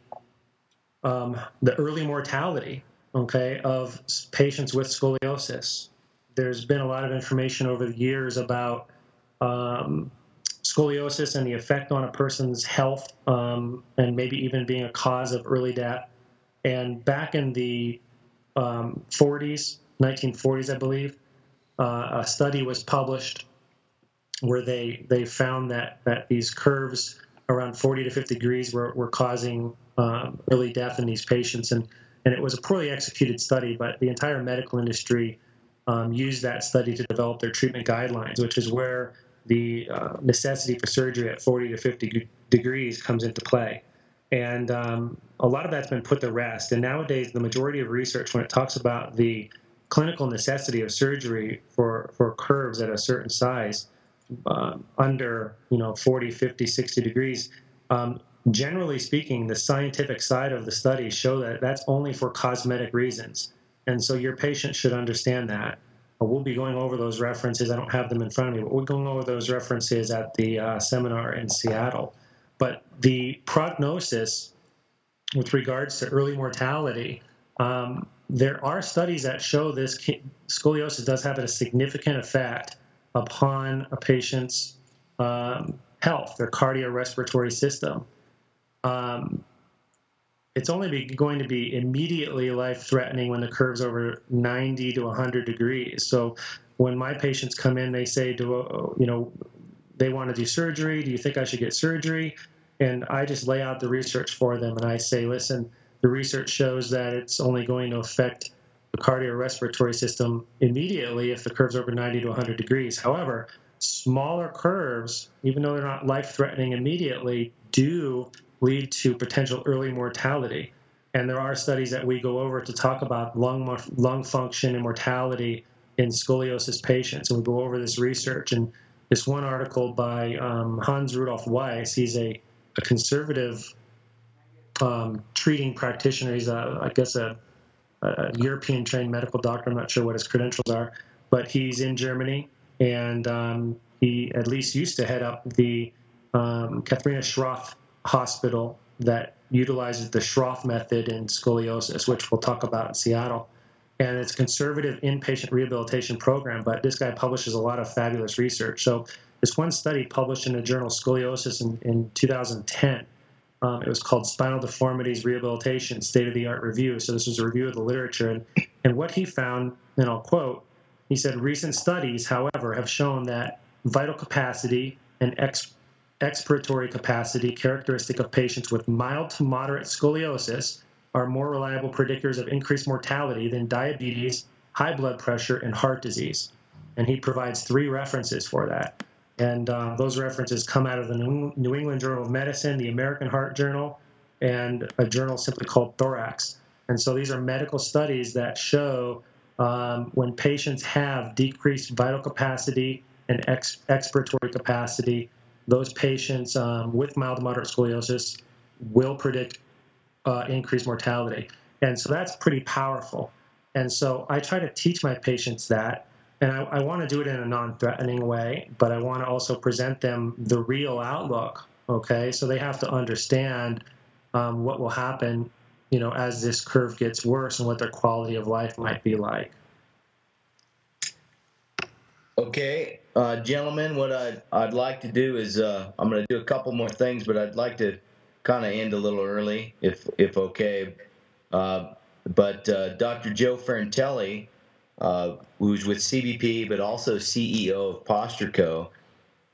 um, 1.04 1.40
the 1.62 1.74
early 1.76 2.06
mortality, 2.06 2.84
okay, 3.16 3.60
of 3.63 4.00
patients 4.32 4.74
with 4.74 4.88
scoliosis. 4.88 5.90
There's 6.36 6.66
been 6.66 6.82
a 6.82 6.88
lot 6.88 7.04
of 7.04 7.12
information 7.12 7.66
over 7.66 7.88
the 7.88 7.98
years 7.98 8.38
about 8.38 8.90
um, 9.42 10.12
scoliosis 10.63 11.36
and 11.36 11.48
the 11.48 11.54
effect 11.54 11.92
on 11.92 12.04
a 12.04 12.12
person's 12.12 12.63
health, 12.63 13.13
um, 13.26 13.84
and 13.98 14.16
maybe 14.16 14.38
even 14.38 14.66
being 14.66 14.84
a 14.84 14.92
cause 14.92 15.32
of 15.32 15.42
early 15.46 15.74
death. 15.74 16.08
And 16.66 17.04
back 17.04 17.34
in 17.34 17.54
the 17.54 18.00
um, 18.58 19.02
40s, 19.12 19.78
1940s, 20.02 20.74
I 20.74 20.78
believe, 20.78 21.15
uh, 21.80 22.20
a 22.22 22.28
study 22.28 22.63
was 22.63 22.84
published 22.84 23.46
where 24.41 24.63
they 24.63 25.06
they 25.10 25.26
found 25.26 25.72
that 25.72 26.00
that 26.04 26.28
these 26.28 26.54
curves 26.54 27.19
around 27.50 27.77
40 27.77 28.04
to 28.04 28.10
50 28.10 28.36
degrees 28.36 28.73
were, 28.73 28.92
were 28.94 29.08
causing 29.08 29.73
um, 29.98 30.40
early 30.52 30.73
death 30.73 31.00
in 31.00 31.06
these 31.06 31.23
patients, 31.23 31.71
and 31.71 31.88
and 32.25 32.34
it 32.34 32.42
was 32.42 32.54
a 32.54 32.62
poorly 32.62 32.90
executed 32.90 33.40
study, 33.40 33.77
but 33.77 34.00
the 34.00 34.10
entire 34.10 34.44
medical 34.44 34.79
industry 34.79 35.40
um, 35.88 36.12
used 36.12 36.42
that 36.44 36.63
study 36.63 36.94
to 36.94 37.04
develop 37.04 37.40
their 37.40 37.52
treatment 37.52 37.88
guidelines, 37.88 38.42
which 38.42 38.58
is 38.58 38.71
where 38.71 39.13
the 39.46 39.90
uh, 39.90 40.17
necessity 40.21 40.77
for 40.77 40.88
surgery 40.88 41.29
at 41.29 41.42
40 41.42 41.69
to 41.69 41.77
50 41.77 42.27
degrees 42.50 43.02
comes 43.02 43.23
into 43.23 43.40
play. 43.42 43.81
And 44.32 44.71
um, 44.71 45.17
a 45.40 45.48
lot 45.48 45.65
of 45.65 45.71
that's 45.71 45.90
been 45.90 46.02
put 46.02 46.21
to 46.21 46.32
rest. 46.32 46.71
And 46.71 46.82
nowadays, 46.82 47.32
the 47.32 47.40
majority 47.40 47.80
of 47.80 47.90
research, 47.90 48.34
when 48.34 48.44
it 48.44 48.50
talks 48.50 48.75
about 48.75 49.15
the 49.15 49.50
clinical 49.90 50.28
necessity 50.28 50.82
of 50.82 50.92
surgery 50.92 51.62
for, 51.69 52.12
for 52.13 52.34
curves 52.34 52.82
at 52.82 52.90
a 52.90 52.98
certain 52.98 53.30
size, 53.30 53.88
uh, 54.46 54.78
under 54.98 55.56
you 55.69 55.78
know 55.78 55.96
40, 55.96 56.32
50, 56.32 56.67
60 56.67 57.02
degrees, 57.02 57.50
um, 57.90 58.19
generally 58.52 59.00
speaking, 59.00 59.48
the 59.48 59.56
scientific 59.56 60.21
side 60.21 60.52
of 60.52 60.65
the 60.65 60.71
studies 60.71 61.13
show 61.13 61.40
that 61.40 61.62
that's 61.62 61.84
only 61.88 62.13
for 62.13 62.30
cosmetic 62.30 62.94
reasons. 62.94 63.54
And 63.88 64.04
so 64.04 64.15
your 64.15 64.36
patient 64.36 64.75
should 64.75 64.94
understand 64.94 65.50
that. 65.50 65.80
we'll 66.19 66.42
be 66.42 66.56
going 66.56 66.75
over 66.75 66.98
those 66.98 67.21
references. 67.21 67.71
I 67.71 67.75
don't 67.75 67.92
have 67.92 68.10
them 68.10 68.21
in 68.21 68.30
front 68.30 68.50
of 68.50 68.56
me, 68.56 68.63
but 68.63 68.73
we're 68.73 68.84
going 68.84 69.08
over 69.08 69.23
those 69.23 69.50
references 69.50 70.12
at 70.12 70.34
the 70.34 70.60
uh, 70.60 70.80
seminar 70.80 71.34
in 71.36 71.48
Seattle. 71.48 72.13
But 72.58 72.83
the 73.01 73.39
prognosis 73.45 74.53
with 75.35 75.53
regards 75.53 75.99
to 75.99 76.08
early 76.08 76.35
mortality, 76.35 77.21
um, 77.60 78.08
there 78.29 78.63
are 78.63 78.81
studies 78.81 79.23
that 79.23 79.41
show 79.41 79.71
this 79.71 79.97
scoliosis 80.47 81.05
does 81.05 81.23
have 81.23 81.37
a 81.37 81.47
significant 81.47 82.17
effect 82.17 82.77
upon 83.15 83.87
a 83.91 83.97
patient's 83.97 84.75
um, 85.19 85.79
health, 85.99 86.35
their 86.37 86.49
cardiorespiratory 86.49 87.51
system. 87.51 88.05
Um, 88.83 89.43
it's 90.55 90.69
only 90.69 91.05
going 91.05 91.39
to 91.39 91.47
be 91.47 91.75
immediately 91.75 92.49
life 92.51 92.83
threatening 92.83 93.29
when 93.29 93.41
the 93.41 93.47
curve's 93.47 93.81
over 93.81 94.23
90 94.29 94.91
to 94.93 95.05
100 95.05 95.45
degrees. 95.45 96.08
So 96.08 96.35
when 96.77 96.97
my 96.97 97.13
patients 97.13 97.55
come 97.55 97.77
in, 97.77 97.91
they 97.91 98.05
say, 98.05 98.33
"Do 98.33 98.95
you 98.99 99.05
know?" 99.05 99.31
They 99.98 100.10
want 100.10 100.29
to 100.29 100.39
do 100.39 100.45
surgery. 100.45 101.04
Do 101.04 101.12
you 101.12 101.17
think 101.17 101.37
I 101.37 101.43
should 101.43 101.60
get 101.60 101.73
surgery? 101.73 102.35
And 102.79 103.06
I 103.06 103.25
just 103.25 103.48
lay 103.48 103.62
out 103.62 103.79
the 103.79 103.89
research 103.89 104.35
for 104.35 104.58
them, 104.58 104.77
and 104.77 104.85
I 104.85 104.98
say, 104.98 105.25
"Listen, 105.25 105.69
the 106.02 106.08
research 106.08 106.50
shows 106.50 106.89
that 106.91 107.13
it's 107.13 107.39
only 107.39 107.65
going 107.65 107.89
to 107.91 107.98
affect 107.98 108.52
the 108.91 108.98
cardiorespiratory 108.98 109.95
system 109.95 110.45
immediately 110.62 111.31
if 111.31 111.43
the 111.43 111.50
curve's 111.50 111.75
over 111.75 111.91
90 111.91 112.21
to 112.21 112.27
100 112.27 112.58
degrees. 112.58 113.00
However, 113.00 113.48
smaller 113.79 114.50
curves, 114.54 115.29
even 115.43 115.63
though 115.63 115.73
they're 115.73 115.83
not 115.83 116.06
life 116.06 116.31
threatening 116.31 116.73
immediately, 116.73 117.52
do 117.71 118.31
lead 118.62 118.91
to 118.91 119.15
potential 119.15 119.63
early 119.65 119.91
mortality. 119.91 120.73
And 121.13 121.29
there 121.29 121.39
are 121.39 121.56
studies 121.56 121.91
that 121.91 122.06
we 122.06 122.19
go 122.19 122.39
over 122.39 122.62
to 122.62 122.73
talk 122.73 123.02
about 123.02 123.37
lung, 123.37 123.77
lung 123.95 124.23
function 124.23 124.75
and 124.75 124.83
mortality 124.83 125.65
in 125.98 126.10
scoliosis 126.10 126.81
patients. 126.81 127.29
And 127.29 127.39
we 127.39 127.43
go 127.43 127.62
over 127.62 127.79
this 127.79 127.98
research. 127.98 128.52
And 128.52 128.71
this 129.10 129.25
one 129.25 129.43
article 129.43 129.93
by 129.93 130.35
um, 130.35 130.79
Hans 130.79 131.15
Rudolf 131.15 131.47
Weiss, 131.47 131.93
he's 131.93 132.17
a, 132.17 132.41
a 132.77 132.81
conservative 132.81 133.73
um, 134.81 135.23
treating 135.33 135.73
practitioner. 135.73 136.33
He's, 136.33 136.47
a, 136.47 136.79
I 136.81 136.89
guess, 136.89 137.15
a, 137.15 137.37
a 138.01 138.31
European 138.37 138.83
trained 138.83 139.12
medical 139.12 139.39
doctor. 139.39 139.69
I'm 139.69 139.77
not 139.77 139.89
sure 139.89 140.03
what 140.03 140.13
his 140.13 140.27
credentials 140.27 140.69
are, 140.69 140.91
but 141.29 141.47
he's 141.47 141.81
in 141.81 141.95
Germany. 141.95 142.49
And 142.79 143.27
um, 143.27 143.75
he 144.01 144.31
at 144.35 144.47
least 144.47 144.75
used 144.75 144.97
to 144.97 145.05
head 145.05 145.23
up 145.23 145.51
the 145.53 145.91
um, 146.33 146.81
Katharina 146.83 147.21
Schroth 147.21 147.73
hospital 148.05 148.77
that 148.99 149.35
utilizes 149.49 150.10
the 150.10 150.19
Schroth 150.19 150.65
method 150.65 151.10
in 151.10 151.25
scoliosis, 151.25 152.08
which 152.08 152.31
we'll 152.31 152.41
talk 152.41 152.63
about 152.63 152.89
in 152.89 152.93
Seattle. 152.93 153.49
And 154.00 154.17
it's 154.17 154.33
conservative 154.33 155.00
inpatient 155.02 155.52
rehabilitation 155.52 156.17
program, 156.17 156.63
but 156.63 156.83
this 156.83 157.00
guy 157.00 157.12
publishes 157.12 157.54
a 157.54 157.60
lot 157.60 157.79
of 157.79 157.91
fabulous 157.91 158.37
research. 158.37 158.83
So, 158.83 159.06
this 159.41 159.58
one 159.58 159.71
study 159.71 160.06
published 160.06 160.48
in 160.48 160.54
the 160.54 160.62
journal 160.62 160.89
Scoliosis 160.89 161.62
in, 161.62 161.77
in 161.83 162.10
2010. 162.15 163.06
Um, 163.62 163.81
it 163.81 163.87
was 163.87 164.02
called 164.02 164.25
Spinal 164.25 164.60
Deformities 164.60 165.25
Rehabilitation 165.25 166.02
State 166.02 166.27
of 166.27 166.33
the 166.33 166.45
Art 166.48 166.62
Review. 166.62 167.00
So, 167.00 167.12
this 167.12 167.27
was 167.27 167.39
a 167.39 167.45
review 167.45 167.67
of 167.67 167.73
the 167.73 167.81
literature. 167.81 168.29
And, 168.29 168.45
and 168.83 168.95
what 168.95 169.12
he 169.12 169.25
found, 169.25 169.73
and 169.98 170.08
I'll 170.10 170.21
quote, 170.21 170.63
he 171.10 171.15
said, 171.15 171.39
Recent 171.39 171.73
studies, 171.73 172.27
however, 172.27 172.73
have 172.73 172.89
shown 172.89 173.23
that 173.23 173.62
vital 173.85 174.13
capacity 174.13 174.98
and 175.21 175.33
ex- 175.39 175.73
expiratory 176.21 176.89
capacity 176.91 177.52
characteristic 177.52 178.19
of 178.19 178.31
patients 178.31 178.71
with 178.71 178.87
mild 178.87 179.29
to 179.31 179.43
moderate 179.43 179.85
scoliosis 179.85 180.81
are 181.18 181.26
more 181.26 181.50
reliable 181.50 181.90
predictors 181.90 182.38
of 182.38 182.48
increased 182.48 182.88
mortality 182.88 183.50
than 183.50 183.68
diabetes, 183.68 184.46
high 184.74 184.94
blood 184.94 185.18
pressure, 185.18 185.58
and 185.58 185.74
heart 185.74 186.00
disease. 186.00 186.52
And 186.96 187.08
he 187.08 187.18
provides 187.18 187.63
three 187.63 187.88
references 187.88 188.48
for 188.48 188.68
that. 188.68 189.04
And 189.40 189.68
uh, 189.68 189.96
those 189.98 190.20
references 190.20 190.63
come 190.63 190.86
out 190.86 191.00
of 191.00 191.08
the 191.08 191.18
New 191.18 191.76
England 191.76 192.02
Journal 192.02 192.24
of 192.24 192.30
Medicine, 192.30 192.78
the 192.78 192.90
American 192.90 193.28
Heart 193.28 193.56
Journal, 193.56 194.00
and 194.42 194.92
a 195.00 195.08
journal 195.08 195.38
simply 195.38 195.65
called 195.65 195.98
Thorax. 195.98 196.58
And 196.88 197.02
so 197.02 197.15
these 197.15 197.32
are 197.32 197.42
medical 197.42 197.80
studies 197.80 198.34
that 198.34 198.56
show 198.56 199.24
um, 199.58 200.12
when 200.13 200.34
patients 200.34 200.84
have 200.84 201.34
decreased 201.34 201.90
vital 201.98 202.22
capacity 202.22 203.04
and 203.28 203.44
ex- 203.48 203.80
expiratory 203.90 204.52
capacity, 204.52 205.32
those 205.68 205.92
patients 205.94 206.56
um, 206.56 206.94
with 206.94 207.18
mild 207.18 207.38
to 207.38 207.44
moderate 207.44 207.68
scoliosis 207.68 208.40
will 208.92 209.15
predict 209.15 209.58
uh, 210.28 210.46
increased 210.50 210.86
mortality. 210.86 211.50
And 211.82 211.98
so 211.98 212.10
that's 212.10 212.36
pretty 212.36 212.60
powerful. 212.62 213.32
And 213.75 213.92
so 213.92 214.25
I 214.30 214.40
try 214.40 214.60
to 214.60 214.69
teach 214.69 215.04
my 215.04 215.15
patients 215.15 215.67
that. 215.69 216.08
And 216.42 216.52
I, 216.52 216.63
I 216.63 216.80
want 216.82 217.02
to 217.02 217.08
do 217.08 217.21
it 217.21 217.28
in 217.28 217.36
a 217.36 217.46
non 217.46 217.78
threatening 217.78 218.28
way, 218.28 218.69
but 218.78 218.92
I 218.92 219.00
want 219.00 219.21
to 219.23 219.28
also 219.28 219.56
present 219.56 220.02
them 220.02 220.36
the 220.38 220.60
real 220.60 221.00
outlook. 221.00 221.67
Okay. 221.90 222.32
So 222.32 222.46
they 222.46 222.60
have 222.60 222.80
to 222.82 222.90
understand 222.90 223.84
um, 224.34 224.63
what 224.63 224.80
will 224.80 224.90
happen, 224.90 225.50
you 225.90 226.00
know, 226.00 226.12
as 226.12 226.42
this 226.42 226.62
curve 226.62 226.98
gets 226.98 227.25
worse 227.25 227.60
and 227.60 227.67
what 227.67 227.80
their 227.80 227.90
quality 227.90 228.36
of 228.36 228.48
life 228.48 228.78
might 228.78 229.04
be 229.04 229.15
like. 229.15 229.52
Okay, 232.40 233.00
uh, 233.15 233.38
gentlemen, 233.38 233.96
what 233.96 234.12
I'd, 234.12 234.44
I'd 234.52 234.73
like 234.73 235.02
to 235.02 235.12
do 235.12 235.38
is 235.38 235.60
uh, 235.60 235.92
I'm 235.98 236.08
going 236.08 236.21
to 236.21 236.28
do 236.30 236.40
a 236.40 236.44
couple 236.44 236.71
more 236.71 236.88
things, 236.88 237.23
but 237.23 237.36
I'd 237.36 237.56
like 237.56 237.78
to 237.78 237.98
kind 238.48 238.65
of 238.65 238.71
end 238.71 238.93
a 238.93 238.98
little 238.98 239.21
early, 239.21 239.75
if 239.81 240.08
if 240.17 240.37
okay. 240.37 240.95
Uh, 241.52 241.93
but 242.33 242.67
uh, 242.69 242.95
Dr. 242.95 243.29
Joe 243.33 243.58
Ferrantelli, 243.58 244.48
uh, 245.00 245.35
who's 245.60 245.85
with 245.85 245.98
CBP, 245.98 246.69
but 246.69 246.79
also 246.79 247.17
CEO 247.17 247.98
of 247.98 248.06
Posture 248.06 248.50
Co. 248.50 248.89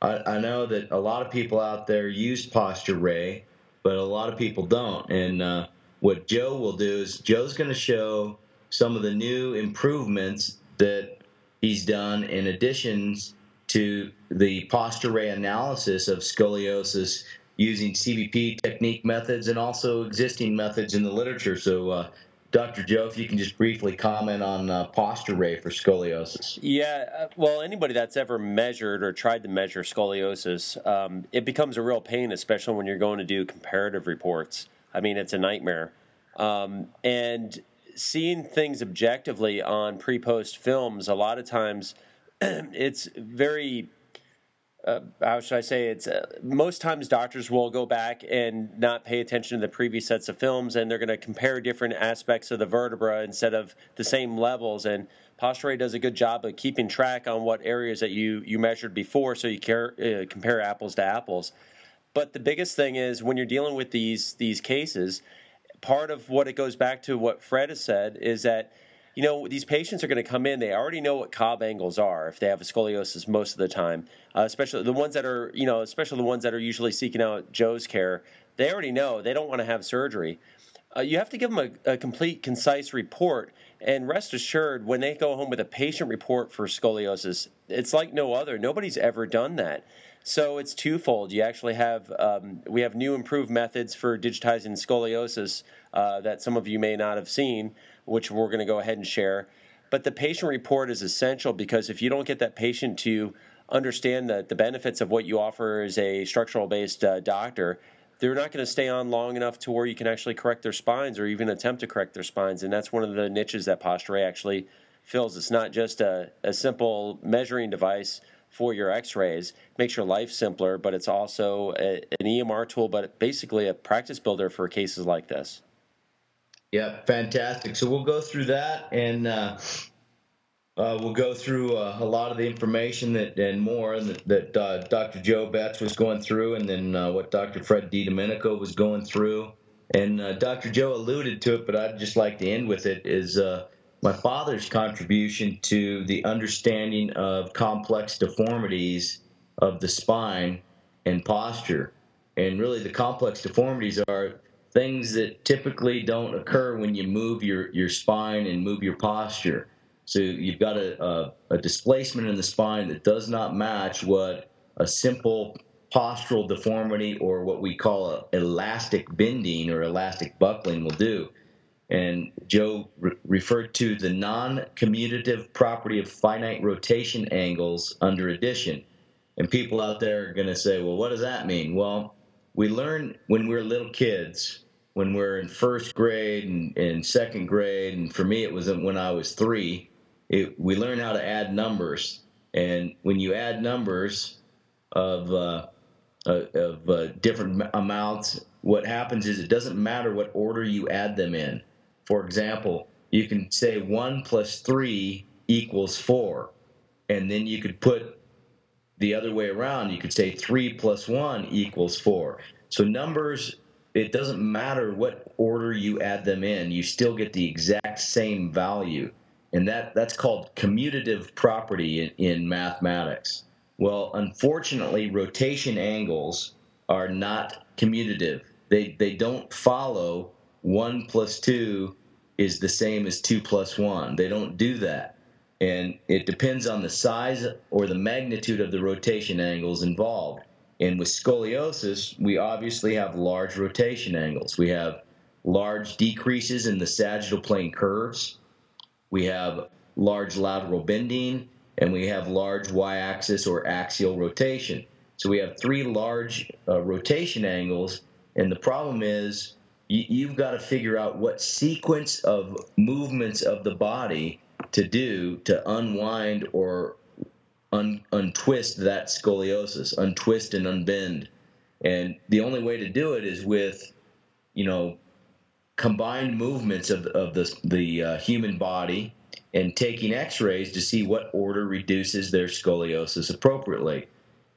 I, 0.02 0.36
I 0.36 0.40
know 0.40 0.68
that 0.68 0.92
a 0.92 0.98
lot 0.98 1.26
of 1.26 1.32
people 1.32 1.60
out 1.60 1.88
there 1.88 2.08
use 2.08 2.46
Posture 2.46 2.98
Ray, 2.98 3.46
but 3.82 3.96
a 3.96 4.04
lot 4.04 4.32
of 4.32 4.38
people 4.38 4.66
don't. 4.66 5.10
And 5.10 5.42
uh, 5.42 5.68
what 6.02 6.28
Joe 6.28 6.56
will 6.56 6.78
do 6.78 7.02
is 7.02 7.18
Joe's 7.18 7.54
going 7.54 7.70
to 7.70 7.76
show 7.76 8.38
some 8.70 8.96
of 8.96 9.02
the 9.02 9.14
new 9.14 9.56
improvements 9.56 10.58
that 10.78 11.18
he's 11.62 11.84
done 11.84 12.26
in 12.26 12.48
additions 12.48 13.34
to 13.68 14.12
the 14.30 14.66
posture 14.66 15.12
ray 15.12 15.30
analysis 15.30 16.08
of 16.08 16.20
scoliosis 16.20 17.24
using 17.58 17.94
CBP 17.94 18.62
technique 18.62 19.06
methods 19.06 19.48
and 19.48 19.58
also 19.58 20.04
existing 20.04 20.56
methods 20.56 20.96
in 20.96 21.04
the 21.04 21.12
literature. 21.12 21.58
So, 21.58 21.90
uh, 21.90 22.08
Dr. 22.52 22.84
Joe, 22.84 23.08
if 23.08 23.18
you 23.18 23.28
can 23.28 23.38
just 23.38 23.58
briefly 23.58 23.96
comment 23.96 24.44
on 24.44 24.70
uh, 24.70 24.86
posture 24.86 25.34
ray 25.36 25.60
for 25.60 25.70
scoliosis. 25.70 26.60
Yeah, 26.62 27.06
uh, 27.18 27.28
well, 27.36 27.62
anybody 27.62 27.96
that's 27.96 28.16
ever 28.16 28.38
measured 28.38 29.04
or 29.04 29.12
tried 29.12 29.42
to 29.44 29.50
measure 29.50 29.82
scoliosis, 29.82 30.86
um, 30.86 31.26
it 31.32 31.46
becomes 31.46 31.78
a 31.78 31.82
real 31.82 32.02
pain, 32.02 32.32
especially 32.32 32.76
when 32.76 32.86
you're 32.86 33.00
going 33.00 33.18
to 33.18 33.26
do 33.26 33.44
comparative 33.44 34.06
reports. 34.06 34.70
I 34.94 35.02
mean, 35.02 35.18
it's 35.18 35.34
a 35.34 35.40
nightmare. 35.40 35.92
Um, 36.38 36.90
and 37.04 37.60
seeing 37.96 38.44
things 38.44 38.84
objectively 38.84 39.62
on 39.62 39.98
pre-post 39.98 40.58
films, 40.58 41.08
a 41.08 41.16
lot 41.16 41.40
of 41.40 41.46
times 41.46 41.96
it's 42.42 43.10
very 43.18 43.90
uh, 44.86 45.00
how 45.22 45.40
should 45.40 45.58
I 45.58 45.62
say? 45.62 45.88
It's 45.88 46.08
uh, 46.08 46.26
most 46.42 46.82
times 46.82 47.08
doctors 47.08 47.50
will 47.50 47.70
go 47.70 47.86
back 47.86 48.24
and 48.30 48.78
not 48.78 49.06
pay 49.06 49.22
attention 49.22 49.60
to 49.60 49.68
the 49.68 49.72
previous 49.72 50.08
sets 50.08 50.28
of 50.28 50.38
films, 50.38 50.76
and 50.76 50.92
they're 50.92 50.98
going 50.98 51.08
to 51.08 51.18
compare 51.18 51.62
different 51.62 51.94
aspects 51.94 52.52
of 52.52 52.60
the 52.60 52.66
vertebra 52.66 53.24
instead 53.24 53.54
of 53.54 53.76
the 53.96 54.04
same 54.04 54.38
levels. 54.38 54.86
And 54.86 55.08
Posture 55.38 55.76
does 55.78 55.94
a 55.94 56.00
good 56.00 56.16
job 56.16 56.44
of 56.46 56.58
keeping 56.58 56.90
track 56.90 57.28
on 57.28 57.44
what 57.44 57.62
areas 57.64 58.02
that 58.02 58.12
you 58.12 58.44
you 58.46 58.60
measured 58.60 58.94
before, 58.94 59.36
so 59.36 59.48
you 59.48 59.60
care, 59.60 59.94
uh, 60.00 60.26
compare 60.30 60.62
apples 60.62 60.96
to 60.96 61.04
apples. 61.04 61.54
But 62.14 62.34
the 62.34 62.40
biggest 62.40 62.76
thing 62.76 62.96
is 62.96 63.24
when 63.24 63.38
you're 63.38 63.46
dealing 63.46 63.76
with 63.76 63.92
these 63.92 64.34
these 64.34 64.60
cases, 64.60 65.22
part 65.80 66.12
of 66.12 66.30
what 66.30 66.48
it 66.48 66.54
goes 66.54 66.76
back 66.76 67.02
to 67.04 67.18
what 67.18 67.42
Fred 67.42 67.70
has 67.70 67.82
said 67.84 68.18
is 68.22 68.44
that 68.44 68.74
you 69.16 69.24
know 69.24 69.48
these 69.48 69.66
patients 69.66 70.04
are 70.04 70.08
going 70.08 70.24
to 70.24 70.30
come 70.30 70.46
in 70.46 70.60
they 70.60 70.74
already 70.74 71.02
know 71.02 71.16
what 71.16 71.32
cobb 71.32 71.62
angles 71.62 72.00
are 72.00 72.28
if 72.28 72.40
they 72.40 72.48
have 72.48 72.62
a 72.62 72.64
scoliosis 72.64 73.28
most 73.28 73.54
of 73.54 73.58
the 73.58 73.68
time 73.68 74.06
uh, 74.36 74.42
especially 74.42 74.84
the 74.84 74.94
ones 74.94 75.14
that 75.14 75.26
are 75.26 75.52
you 75.54 75.66
know 75.66 75.82
especially 75.82 76.18
the 76.18 76.24
ones 76.24 76.44
that 76.44 76.54
are 76.54 76.60
usually 76.60 76.92
seeking 76.92 77.22
out 77.22 77.52
joe's 77.52 77.88
care 77.88 78.24
they 78.58 78.72
already 78.72 78.92
know 78.92 79.22
they 79.22 79.34
don't 79.34 79.50
want 79.50 79.60
to 79.60 79.66
have 79.66 79.86
surgery 79.86 80.40
uh, 80.96 81.02
you 81.02 81.18
have 81.18 81.30
to 81.30 81.38
give 81.40 81.50
them 81.50 81.74
a, 81.86 81.94
a, 81.94 81.98
complete 81.98 82.44
concise 82.44 82.94
report 82.94 83.52
and 83.82 84.08
rest 84.08 84.32
assured 84.32 84.86
when 84.86 85.00
they 85.00 85.16
go 85.16 85.36
home 85.36 85.50
with 85.50 85.60
a 85.60 85.66
patient 85.66 86.10
report 86.10 86.52
for 86.52 86.68
scoliosis 86.68 87.48
it's 87.68 87.94
like 87.94 88.14
no 88.14 88.34
other 88.34 88.58
nobody's 88.58 88.98
ever 88.98 89.26
done 89.26 89.56
that 89.56 89.86
so 90.26 90.58
it's 90.58 90.74
twofold. 90.74 91.34
You 91.34 91.42
actually 91.42 91.74
have 91.74 92.12
um, 92.18 92.62
we 92.68 92.80
have 92.82 92.96
new 92.96 93.14
improved 93.14 93.50
methods 93.50 93.94
for 93.94 94.18
digitizing 94.18 94.72
scoliosis 94.72 95.64
uh, 95.94 96.22
that 96.22 96.42
some 96.42 96.56
of 96.56 96.66
you 96.66 96.80
may 96.80 96.96
not 96.96 97.18
have 97.18 97.28
seen, 97.28 97.76
which 98.06 98.32
we're 98.32 98.48
going 98.48 98.60
to 98.60 98.66
go 98.66 98.80
ahead 98.80 98.98
and 98.98 99.08
share. 99.08 99.48
But 99.90 100.04
the 100.04 100.12
patient 100.12 100.50
report 100.50 100.90
is 100.90 101.02
essential 101.02 101.54
because 101.54 101.90
if 101.90 102.02
you 102.02 102.10
don't 102.10 102.26
get 102.26 102.40
that 102.40 102.56
patient 102.56 102.98
to 103.00 103.34
understand 103.70 104.30
the, 104.30 104.46
the 104.48 104.56
benefits 104.56 105.02
of 105.02 105.12
what 105.12 105.26
you 105.26 105.40
offer 105.40 105.82
as 105.82 105.98
a 105.98 106.26
structural 106.26 106.68
based 106.68 107.04
uh, 107.04 107.20
doctor, 107.20 107.80
they're 108.20 108.36
not 108.36 108.52
going 108.52 108.64
to 108.64 108.72
stay 108.72 108.88
on 108.88 109.10
long 109.10 109.36
enough 109.36 109.60
to 109.60 109.72
where 109.72 109.86
you 109.86 109.96
can 109.96 110.08
actually 110.08 110.34
correct 110.34 110.64
their 110.64 110.74
spines 110.74 111.20
or 111.20 111.26
even 111.26 111.50
attempt 111.50 111.82
to 111.82 111.88
correct 111.88 112.14
their 112.14 112.24
spines. 112.24 112.64
And 112.64 112.72
that's 112.72 112.92
one 112.92 113.04
of 113.04 113.14
the 113.14 113.30
niches 113.30 113.66
that 113.66 113.80
Posture 113.80 114.18
actually 114.18 114.68
fills. 115.04 115.38
it's 115.38 115.52
not 115.52 115.72
just 115.72 116.02
a, 116.02 116.32
a 116.44 116.54
simple 116.54 117.20
measuring 117.22 117.70
device 117.70 118.22
for 118.50 118.72
your 118.74 118.92
x-rays 118.92 119.54
makes 119.80 119.98
your 119.98 120.06
life 120.06 120.32
simpler 120.32 120.78
but 120.78 120.94
it's 120.94 121.08
also 121.08 121.74
a, 121.80 122.02
an 122.20 122.26
emr 122.26 122.68
tool 122.70 122.88
but 122.88 123.18
basically 123.18 123.68
a 123.68 123.74
practice 123.74 124.20
builder 124.20 124.50
for 124.50 124.68
cases 124.68 125.06
like 125.06 125.28
this 125.28 125.64
yeah 126.74 126.98
fantastic 127.06 127.76
so 127.76 127.90
we'll 127.90 128.04
go 128.04 128.20
through 128.20 128.46
that 128.46 128.88
and 128.92 129.28
uh, 129.28 129.58
uh, 130.76 130.98
we'll 131.00 131.14
go 131.14 131.36
through 131.36 131.78
uh, 131.78 131.98
a 132.00 132.06
lot 132.06 132.32
of 132.32 132.38
the 132.38 132.48
information 132.48 133.14
that 133.14 133.38
and 133.38 133.62
more 133.62 134.00
that, 134.00 134.28
that 134.28 134.58
uh, 134.58 134.80
Dr. 134.88 135.22
Joe 135.22 135.46
Betz 135.46 135.80
was 135.80 135.96
going 135.96 136.20
through, 136.20 136.56
and 136.56 136.68
then 136.68 136.96
uh, 136.96 137.12
what 137.12 137.30
Dr. 137.30 137.64
Fred 137.64 137.92
DiDomenico 137.92 138.60
was 138.60 138.74
going 138.74 139.06
through. 139.06 139.52
And 139.94 140.20
uh, 140.20 140.34
Dr. 140.34 140.72
Joe 140.72 140.96
alluded 140.96 141.44
to 141.44 141.56
it, 141.56 141.68
but 141.68 141.76
I'd 141.76 142.00
just 142.00 142.16
like 142.16 142.40
to 142.40 142.50
end 142.50 142.68
with 142.68 142.88
it 142.88 143.06
is 143.06 143.40
my 144.02 144.14
father's 144.14 144.68
contribution 144.68 145.60
to 145.62 146.04
the 146.06 146.26
understanding 146.26 147.12
of 147.12 147.54
complex 147.54 148.18
deformities 148.18 149.20
of 149.60 149.80
the 149.80 149.88
spine 149.88 150.60
and 151.06 151.24
posture. 151.24 151.94
And 152.36 152.60
really, 152.60 152.80
the 152.82 152.90
complex 152.90 153.44
deformities 153.44 154.02
are 154.08 154.42
things 154.74 155.14
that 155.14 155.46
typically 155.46 156.02
don't 156.02 156.34
occur 156.34 156.78
when 156.78 156.96
you 156.96 157.08
move 157.08 157.44
your, 157.44 157.72
your 157.72 157.90
spine 157.90 158.48
and 158.48 158.64
move 158.64 158.82
your 158.82 158.96
posture. 158.96 159.68
So 160.06 160.20
you've 160.20 160.60
got 160.60 160.78
a, 160.78 161.02
a, 161.02 161.34
a, 161.52 161.58
displacement 161.58 162.28
in 162.28 162.36
the 162.36 162.44
spine 162.44 162.90
that 162.90 163.04
does 163.04 163.30
not 163.30 163.56
match 163.56 164.04
what 164.04 164.50
a 164.78 164.88
simple 164.88 165.56
postural 165.94 166.48
deformity 166.48 167.18
or 167.20 167.44
what 167.46 167.62
we 167.62 167.76
call 167.76 168.12
a 168.12 168.26
elastic 168.34 169.06
bending 169.16 169.70
or 169.70 169.84
elastic 169.84 170.38
buckling 170.40 170.84
will 170.84 170.92
do. 170.92 171.30
And 171.90 172.32
Joe 172.48 172.90
re- 173.00 173.12
referred 173.26 173.74
to 173.76 173.96
the 173.96 174.10
non-commutative 174.10 175.54
property 175.54 176.00
of 176.00 176.10
finite 176.10 176.64
rotation 176.64 177.28
angles 177.28 177.96
under 178.02 178.30
addition. 178.30 178.84
And 179.38 179.50
people 179.50 179.80
out 179.82 180.00
there 180.00 180.30
are 180.30 180.34
going 180.34 180.48
to 180.48 180.56
say, 180.56 180.82
well, 180.82 180.98
what 180.98 181.10
does 181.10 181.22
that 181.22 181.46
mean? 181.46 181.76
Well, 181.76 182.16
we 182.56 182.70
learn 182.70 183.18
when 183.28 183.48
we're 183.48 183.64
little 183.64 183.90
kids, 183.90 184.63
when 184.94 185.14
we're 185.14 185.40
in 185.40 185.48
first 185.48 185.96
grade 185.96 186.46
and, 186.46 186.78
and 186.78 187.06
second 187.06 187.48
grade, 187.48 187.98
and 187.98 188.14
for 188.14 188.24
me 188.24 188.44
it 188.44 188.54
was 188.54 188.72
when 188.72 188.98
I 188.98 189.12
was 189.12 189.34
three, 189.34 189.90
it, 190.30 190.60
we 190.60 190.76
learn 190.76 191.00
how 191.00 191.14
to 191.14 191.26
add 191.26 191.54
numbers. 191.54 192.22
And 192.54 192.94
when 193.02 193.20
you 193.20 193.34
add 193.34 193.64
numbers 193.64 194.40
of, 194.92 195.32
uh, 195.32 195.68
uh, 196.26 196.42
of 196.54 196.90
uh, 196.90 197.08
different 197.22 197.64
amounts, 197.74 198.46
what 198.62 198.86
happens 198.86 199.28
is 199.28 199.40
it 199.40 199.50
doesn't 199.50 199.82
matter 199.82 200.14
what 200.14 200.32
order 200.34 200.64
you 200.64 200.88
add 200.90 201.16
them 201.16 201.36
in. 201.36 201.62
For 202.06 202.24
example, 202.26 202.88
you 203.12 203.28
can 203.28 203.52
say 203.52 203.80
1 203.82 204.24
plus 204.24 204.62
3 204.62 205.26
equals 205.48 205.98
4. 205.98 206.52
And 207.10 207.30
then 207.30 207.46
you 207.46 207.62
could 207.62 207.80
put 207.82 208.20
the 209.00 209.14
other 209.14 209.34
way 209.34 209.50
around. 209.50 209.92
You 209.92 209.98
could 209.98 210.14
say 210.14 210.32
3 210.32 210.74
plus 210.74 211.08
1 211.08 211.48
equals 211.52 212.00
4. 212.00 212.40
So 212.70 212.84
numbers, 212.84 213.58
it 213.94 214.12
doesn't 214.12 214.40
matter 214.40 214.94
what 214.94 215.34
order 215.38 215.72
you 215.72 216.00
add 216.02 216.26
them 216.26 216.44
in, 216.44 216.72
you 216.72 216.84
still 216.84 217.16
get 217.16 217.34
the 217.34 217.48
exact 217.48 218.00
same 218.00 218.52
value 218.52 219.12
and 219.54 219.68
that 219.68 219.94
that's 219.94 220.18
called 220.18 220.54
commutative 220.56 221.34
property 221.36 222.02
in, 222.02 222.12
in 222.18 222.50
mathematics. 222.50 223.44
Well, 223.78 224.12
unfortunately, 224.16 225.10
rotation 225.12 225.78
angles 225.78 226.56
are 226.90 227.08
not 227.08 227.66
commutative. 227.78 228.42
They 228.70 228.96
they 229.00 229.14
don't 229.14 229.54
follow 229.54 230.32
one 230.62 231.06
plus 231.06 231.40
two 231.40 231.96
is 232.38 232.60
the 232.60 232.70
same 232.70 233.06
as 233.06 233.22
two 233.22 233.40
plus 233.40 233.78
one. 233.78 234.16
They 234.16 234.28
don't 234.28 234.58
do 234.58 234.78
that, 234.80 235.18
and 235.62 235.98
it 236.08 236.26
depends 236.26 236.66
on 236.66 236.82
the 236.82 236.90
size 236.90 237.46
or 237.70 237.86
the 237.86 237.96
magnitude 237.96 238.60
of 238.60 238.72
the 238.72 238.82
rotation 238.82 239.40
angles 239.40 239.84
involved. 239.84 240.44
And 240.80 241.00
with 241.00 241.08
scoliosis, 241.08 242.20
we 242.20 242.38
obviously 242.38 242.96
have 242.96 243.16
large 243.16 243.58
rotation 243.58 244.16
angles. 244.16 244.58
We 244.58 244.70
have 244.70 245.04
large 245.44 245.98
decreases 245.98 246.68
in 246.68 246.78
the 246.78 246.88
sagittal 246.88 247.42
plane 247.42 247.72
curves 247.72 248.38
we 249.14 249.26
have 249.26 249.68
large 249.96 250.38
lateral 250.38 250.80
bending, 250.80 251.48
and 251.78 251.94
we 251.94 252.08
have 252.08 252.28
large 252.28 252.72
y-axis 252.72 253.46
or 253.46 253.68
axial 253.68 254.18
rotation. 254.18 254.84
So 255.18 255.30
we 255.30 255.38
have 255.38 255.60
three 255.60 255.84
large 255.84 256.52
uh, 256.68 256.82
rotation 256.82 257.46
angles, 257.46 258.02
and 258.36 258.52
the 258.52 258.56
problem 258.56 259.04
is 259.04 259.54
you, 259.88 260.28
have 260.28 260.36
got 260.36 260.52
to 260.52 260.60
figure 260.60 260.98
out 260.98 261.20
what 261.20 261.40
sequence 261.40 262.22
of 262.22 262.58
movements 262.76 263.44
of 263.44 263.64
the 263.64 263.76
body 263.76 264.40
to 264.72 264.84
do 264.84 265.38
to 265.46 265.62
unwind 265.70 266.48
or 266.52 266.96
un, 267.74 268.02
untwist 268.12 268.78
that 268.78 269.08
scoliosis, 269.08 269.98
untwist 269.98 270.54
and 270.54 270.66
unbend. 270.66 271.28
And 271.84 272.16
the 272.30 272.42
only 272.42 272.64
way 272.64 272.78
to 272.78 272.88
do 272.88 273.14
it 273.14 273.26
is 273.26 273.44
with, 273.44 273.92
you 274.54 274.64
know, 274.64 274.98
combined 275.76 276.38
movements 276.38 276.90
of, 276.90 277.08
of 277.08 277.34
the, 277.34 277.54
the 277.64 278.04
uh, 278.04 278.18
human 278.18 278.58
body 278.58 279.14
and 279.54 279.76
taking 279.76 280.14
x-rays 280.14 280.72
to 280.72 280.82
see 280.82 281.04
what 281.04 281.30
order 281.34 281.66
reduces 281.66 282.32
their 282.32 282.48
scoliosis 282.48 283.34
appropriately. 283.34 284.08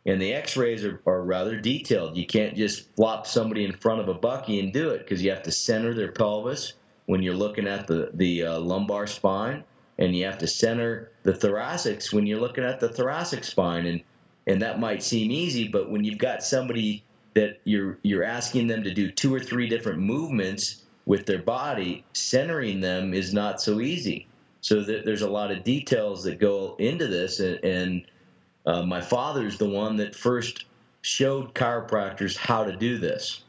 And 0.04 0.22
the 0.22 0.34
x-rays 0.34 0.84
are, 0.84 1.00
are 1.06 1.24
rather 1.24 1.58
detailed. 1.58 2.16
You 2.16 2.26
can't 2.26 2.54
just 2.54 2.94
flop 2.94 3.26
somebody 3.26 3.64
in 3.64 3.72
front 3.72 4.00
of 4.00 4.08
a 4.08 4.14
bucky 4.14 4.60
and 4.60 4.72
do 4.72 4.90
it 4.90 4.98
because 4.98 5.22
you 5.22 5.30
have 5.30 5.42
to 5.42 5.50
center 5.50 5.94
their 5.94 6.12
pelvis 6.12 6.74
when 7.06 7.22
you're 7.22 7.34
looking 7.34 7.66
at 7.66 7.86
the, 7.86 8.10
the 8.14 8.44
uh, 8.44 8.58
lumbar 8.60 9.06
spine 9.06 9.64
and 9.98 10.14
you 10.14 10.24
have 10.24 10.38
to 10.38 10.46
center 10.46 11.10
the 11.22 11.32
thoracics 11.32 12.12
when 12.12 12.26
you're 12.26 12.40
looking 12.40 12.64
at 12.64 12.80
the 12.80 12.88
thoracic 12.88 13.44
spine 13.44 13.86
and 13.86 14.02
and 14.48 14.62
that 14.62 14.78
might 14.78 15.02
seem 15.02 15.30
easy 15.30 15.66
but 15.68 15.90
when 15.90 16.04
you've 16.04 16.18
got 16.18 16.42
somebody 16.42 17.02
that 17.34 17.60
you're 17.64 17.98
you're 18.02 18.24
asking 18.24 18.66
them 18.66 18.82
to 18.82 18.92
do 18.92 19.10
two 19.10 19.32
or 19.32 19.38
three 19.38 19.68
different 19.68 19.98
movements 19.98 20.82
with 21.06 21.24
their 21.24 21.42
body, 21.42 22.04
centering 22.12 22.80
them 22.80 23.14
is 23.14 23.32
not 23.32 23.60
so 23.60 23.80
easy. 23.80 24.26
So 24.60 24.84
th- 24.84 25.04
there's 25.04 25.22
a 25.22 25.30
lot 25.30 25.52
of 25.52 25.62
details 25.62 26.24
that 26.24 26.40
go 26.40 26.74
into 26.78 27.06
this, 27.06 27.38
and, 27.38 27.64
and 27.64 28.06
uh, 28.66 28.82
my 28.82 29.00
father's 29.00 29.56
the 29.56 29.68
one 29.68 29.96
that 29.96 30.14
first 30.14 30.64
showed 31.02 31.54
chiropractors 31.54 32.36
how 32.36 32.64
to 32.64 32.74
do 32.74 32.98
this 32.98 33.44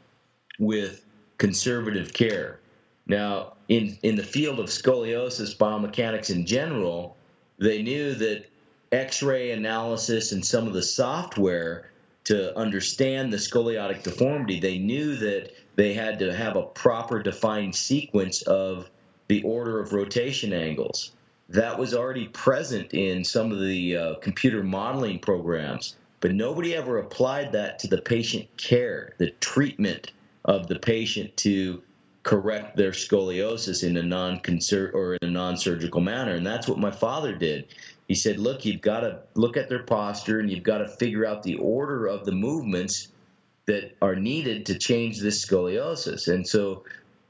with 0.60 1.04
conservative 1.40 2.14
care. 2.14 2.60
Now, 3.08 3.54
in 3.68 3.98
in 4.04 4.16
the 4.16 4.24
field 4.24 4.60
of 4.60 4.68
scoliosis 4.68 5.56
biomechanics 5.56 6.30
in 6.30 6.46
general, 6.46 7.16
they 7.58 7.82
knew 7.82 8.14
that 8.16 8.46
X-ray 8.92 9.52
analysis 9.52 10.32
and 10.32 10.46
some 10.46 10.68
of 10.68 10.74
the 10.74 10.84
software 10.84 11.92
to 12.26 12.58
understand 12.58 13.32
the 13.32 13.38
scoliotic 13.38 14.04
deformity, 14.04 14.60
they 14.60 14.78
knew 14.78 15.16
that 15.16 15.52
they 15.78 15.94
had 15.94 16.20
to 16.20 16.34
have 16.34 16.58
a 16.58 16.64
proper 16.64 17.22
defined 17.22 17.76
sequence 17.76 18.42
of 18.42 18.90
the 19.30 19.44
order 19.44 19.80
of 19.80 19.94
rotation 19.94 20.52
angles. 20.52 21.12
That 21.50 21.80
was 21.80 21.94
already 21.94 22.28
present 22.28 22.94
in 22.94 23.24
some 23.24 23.52
of 23.52 23.62
the 23.62 23.96
uh, 23.96 24.16
computer 24.16 24.64
modeling 24.64 25.20
programs, 25.20 25.96
but 26.20 26.34
nobody 26.34 26.76
ever 26.76 26.98
applied 26.98 27.54
that 27.54 27.80
to 27.80 27.88
the 27.88 28.02
patient 28.02 28.46
care, 28.58 29.14
the 29.18 29.32
treatment 29.40 30.12
of 30.44 30.68
the 30.68 30.80
patient 30.80 31.38
to 31.38 31.82
correct 32.28 32.76
their 32.76 32.92
scoliosis 32.92 33.84
in 33.88 33.98
a 33.98 34.04
non 34.04 34.40
or 34.94 35.16
in 35.16 35.30
a 35.30 35.32
non-surgical 35.32 36.02
manner 36.02 36.36
and 36.36 36.46
that's 36.46 36.68
what 36.68 36.78
my 36.78 36.92
father 36.92 37.34
did 37.34 37.66
he 38.08 38.14
said 38.14 38.38
look 38.38 38.66
you've 38.66 38.82
got 38.82 39.00
to 39.00 39.20
look 39.36 39.58
at 39.58 39.70
their 39.70 39.84
posture 39.84 40.40
and 40.40 40.52
you've 40.52 40.64
got 40.64 40.80
to 40.80 40.88
figure 40.88 41.26
out 41.26 41.42
the 41.42 41.56
order 41.56 42.06
of 42.06 42.26
the 42.26 42.32
movements 42.32 43.08
that 43.68 43.96
are 44.02 44.16
needed 44.16 44.66
to 44.66 44.78
change 44.78 45.20
this 45.20 45.46
scoliosis. 45.46 46.34
And 46.34 46.48
so 46.48 46.84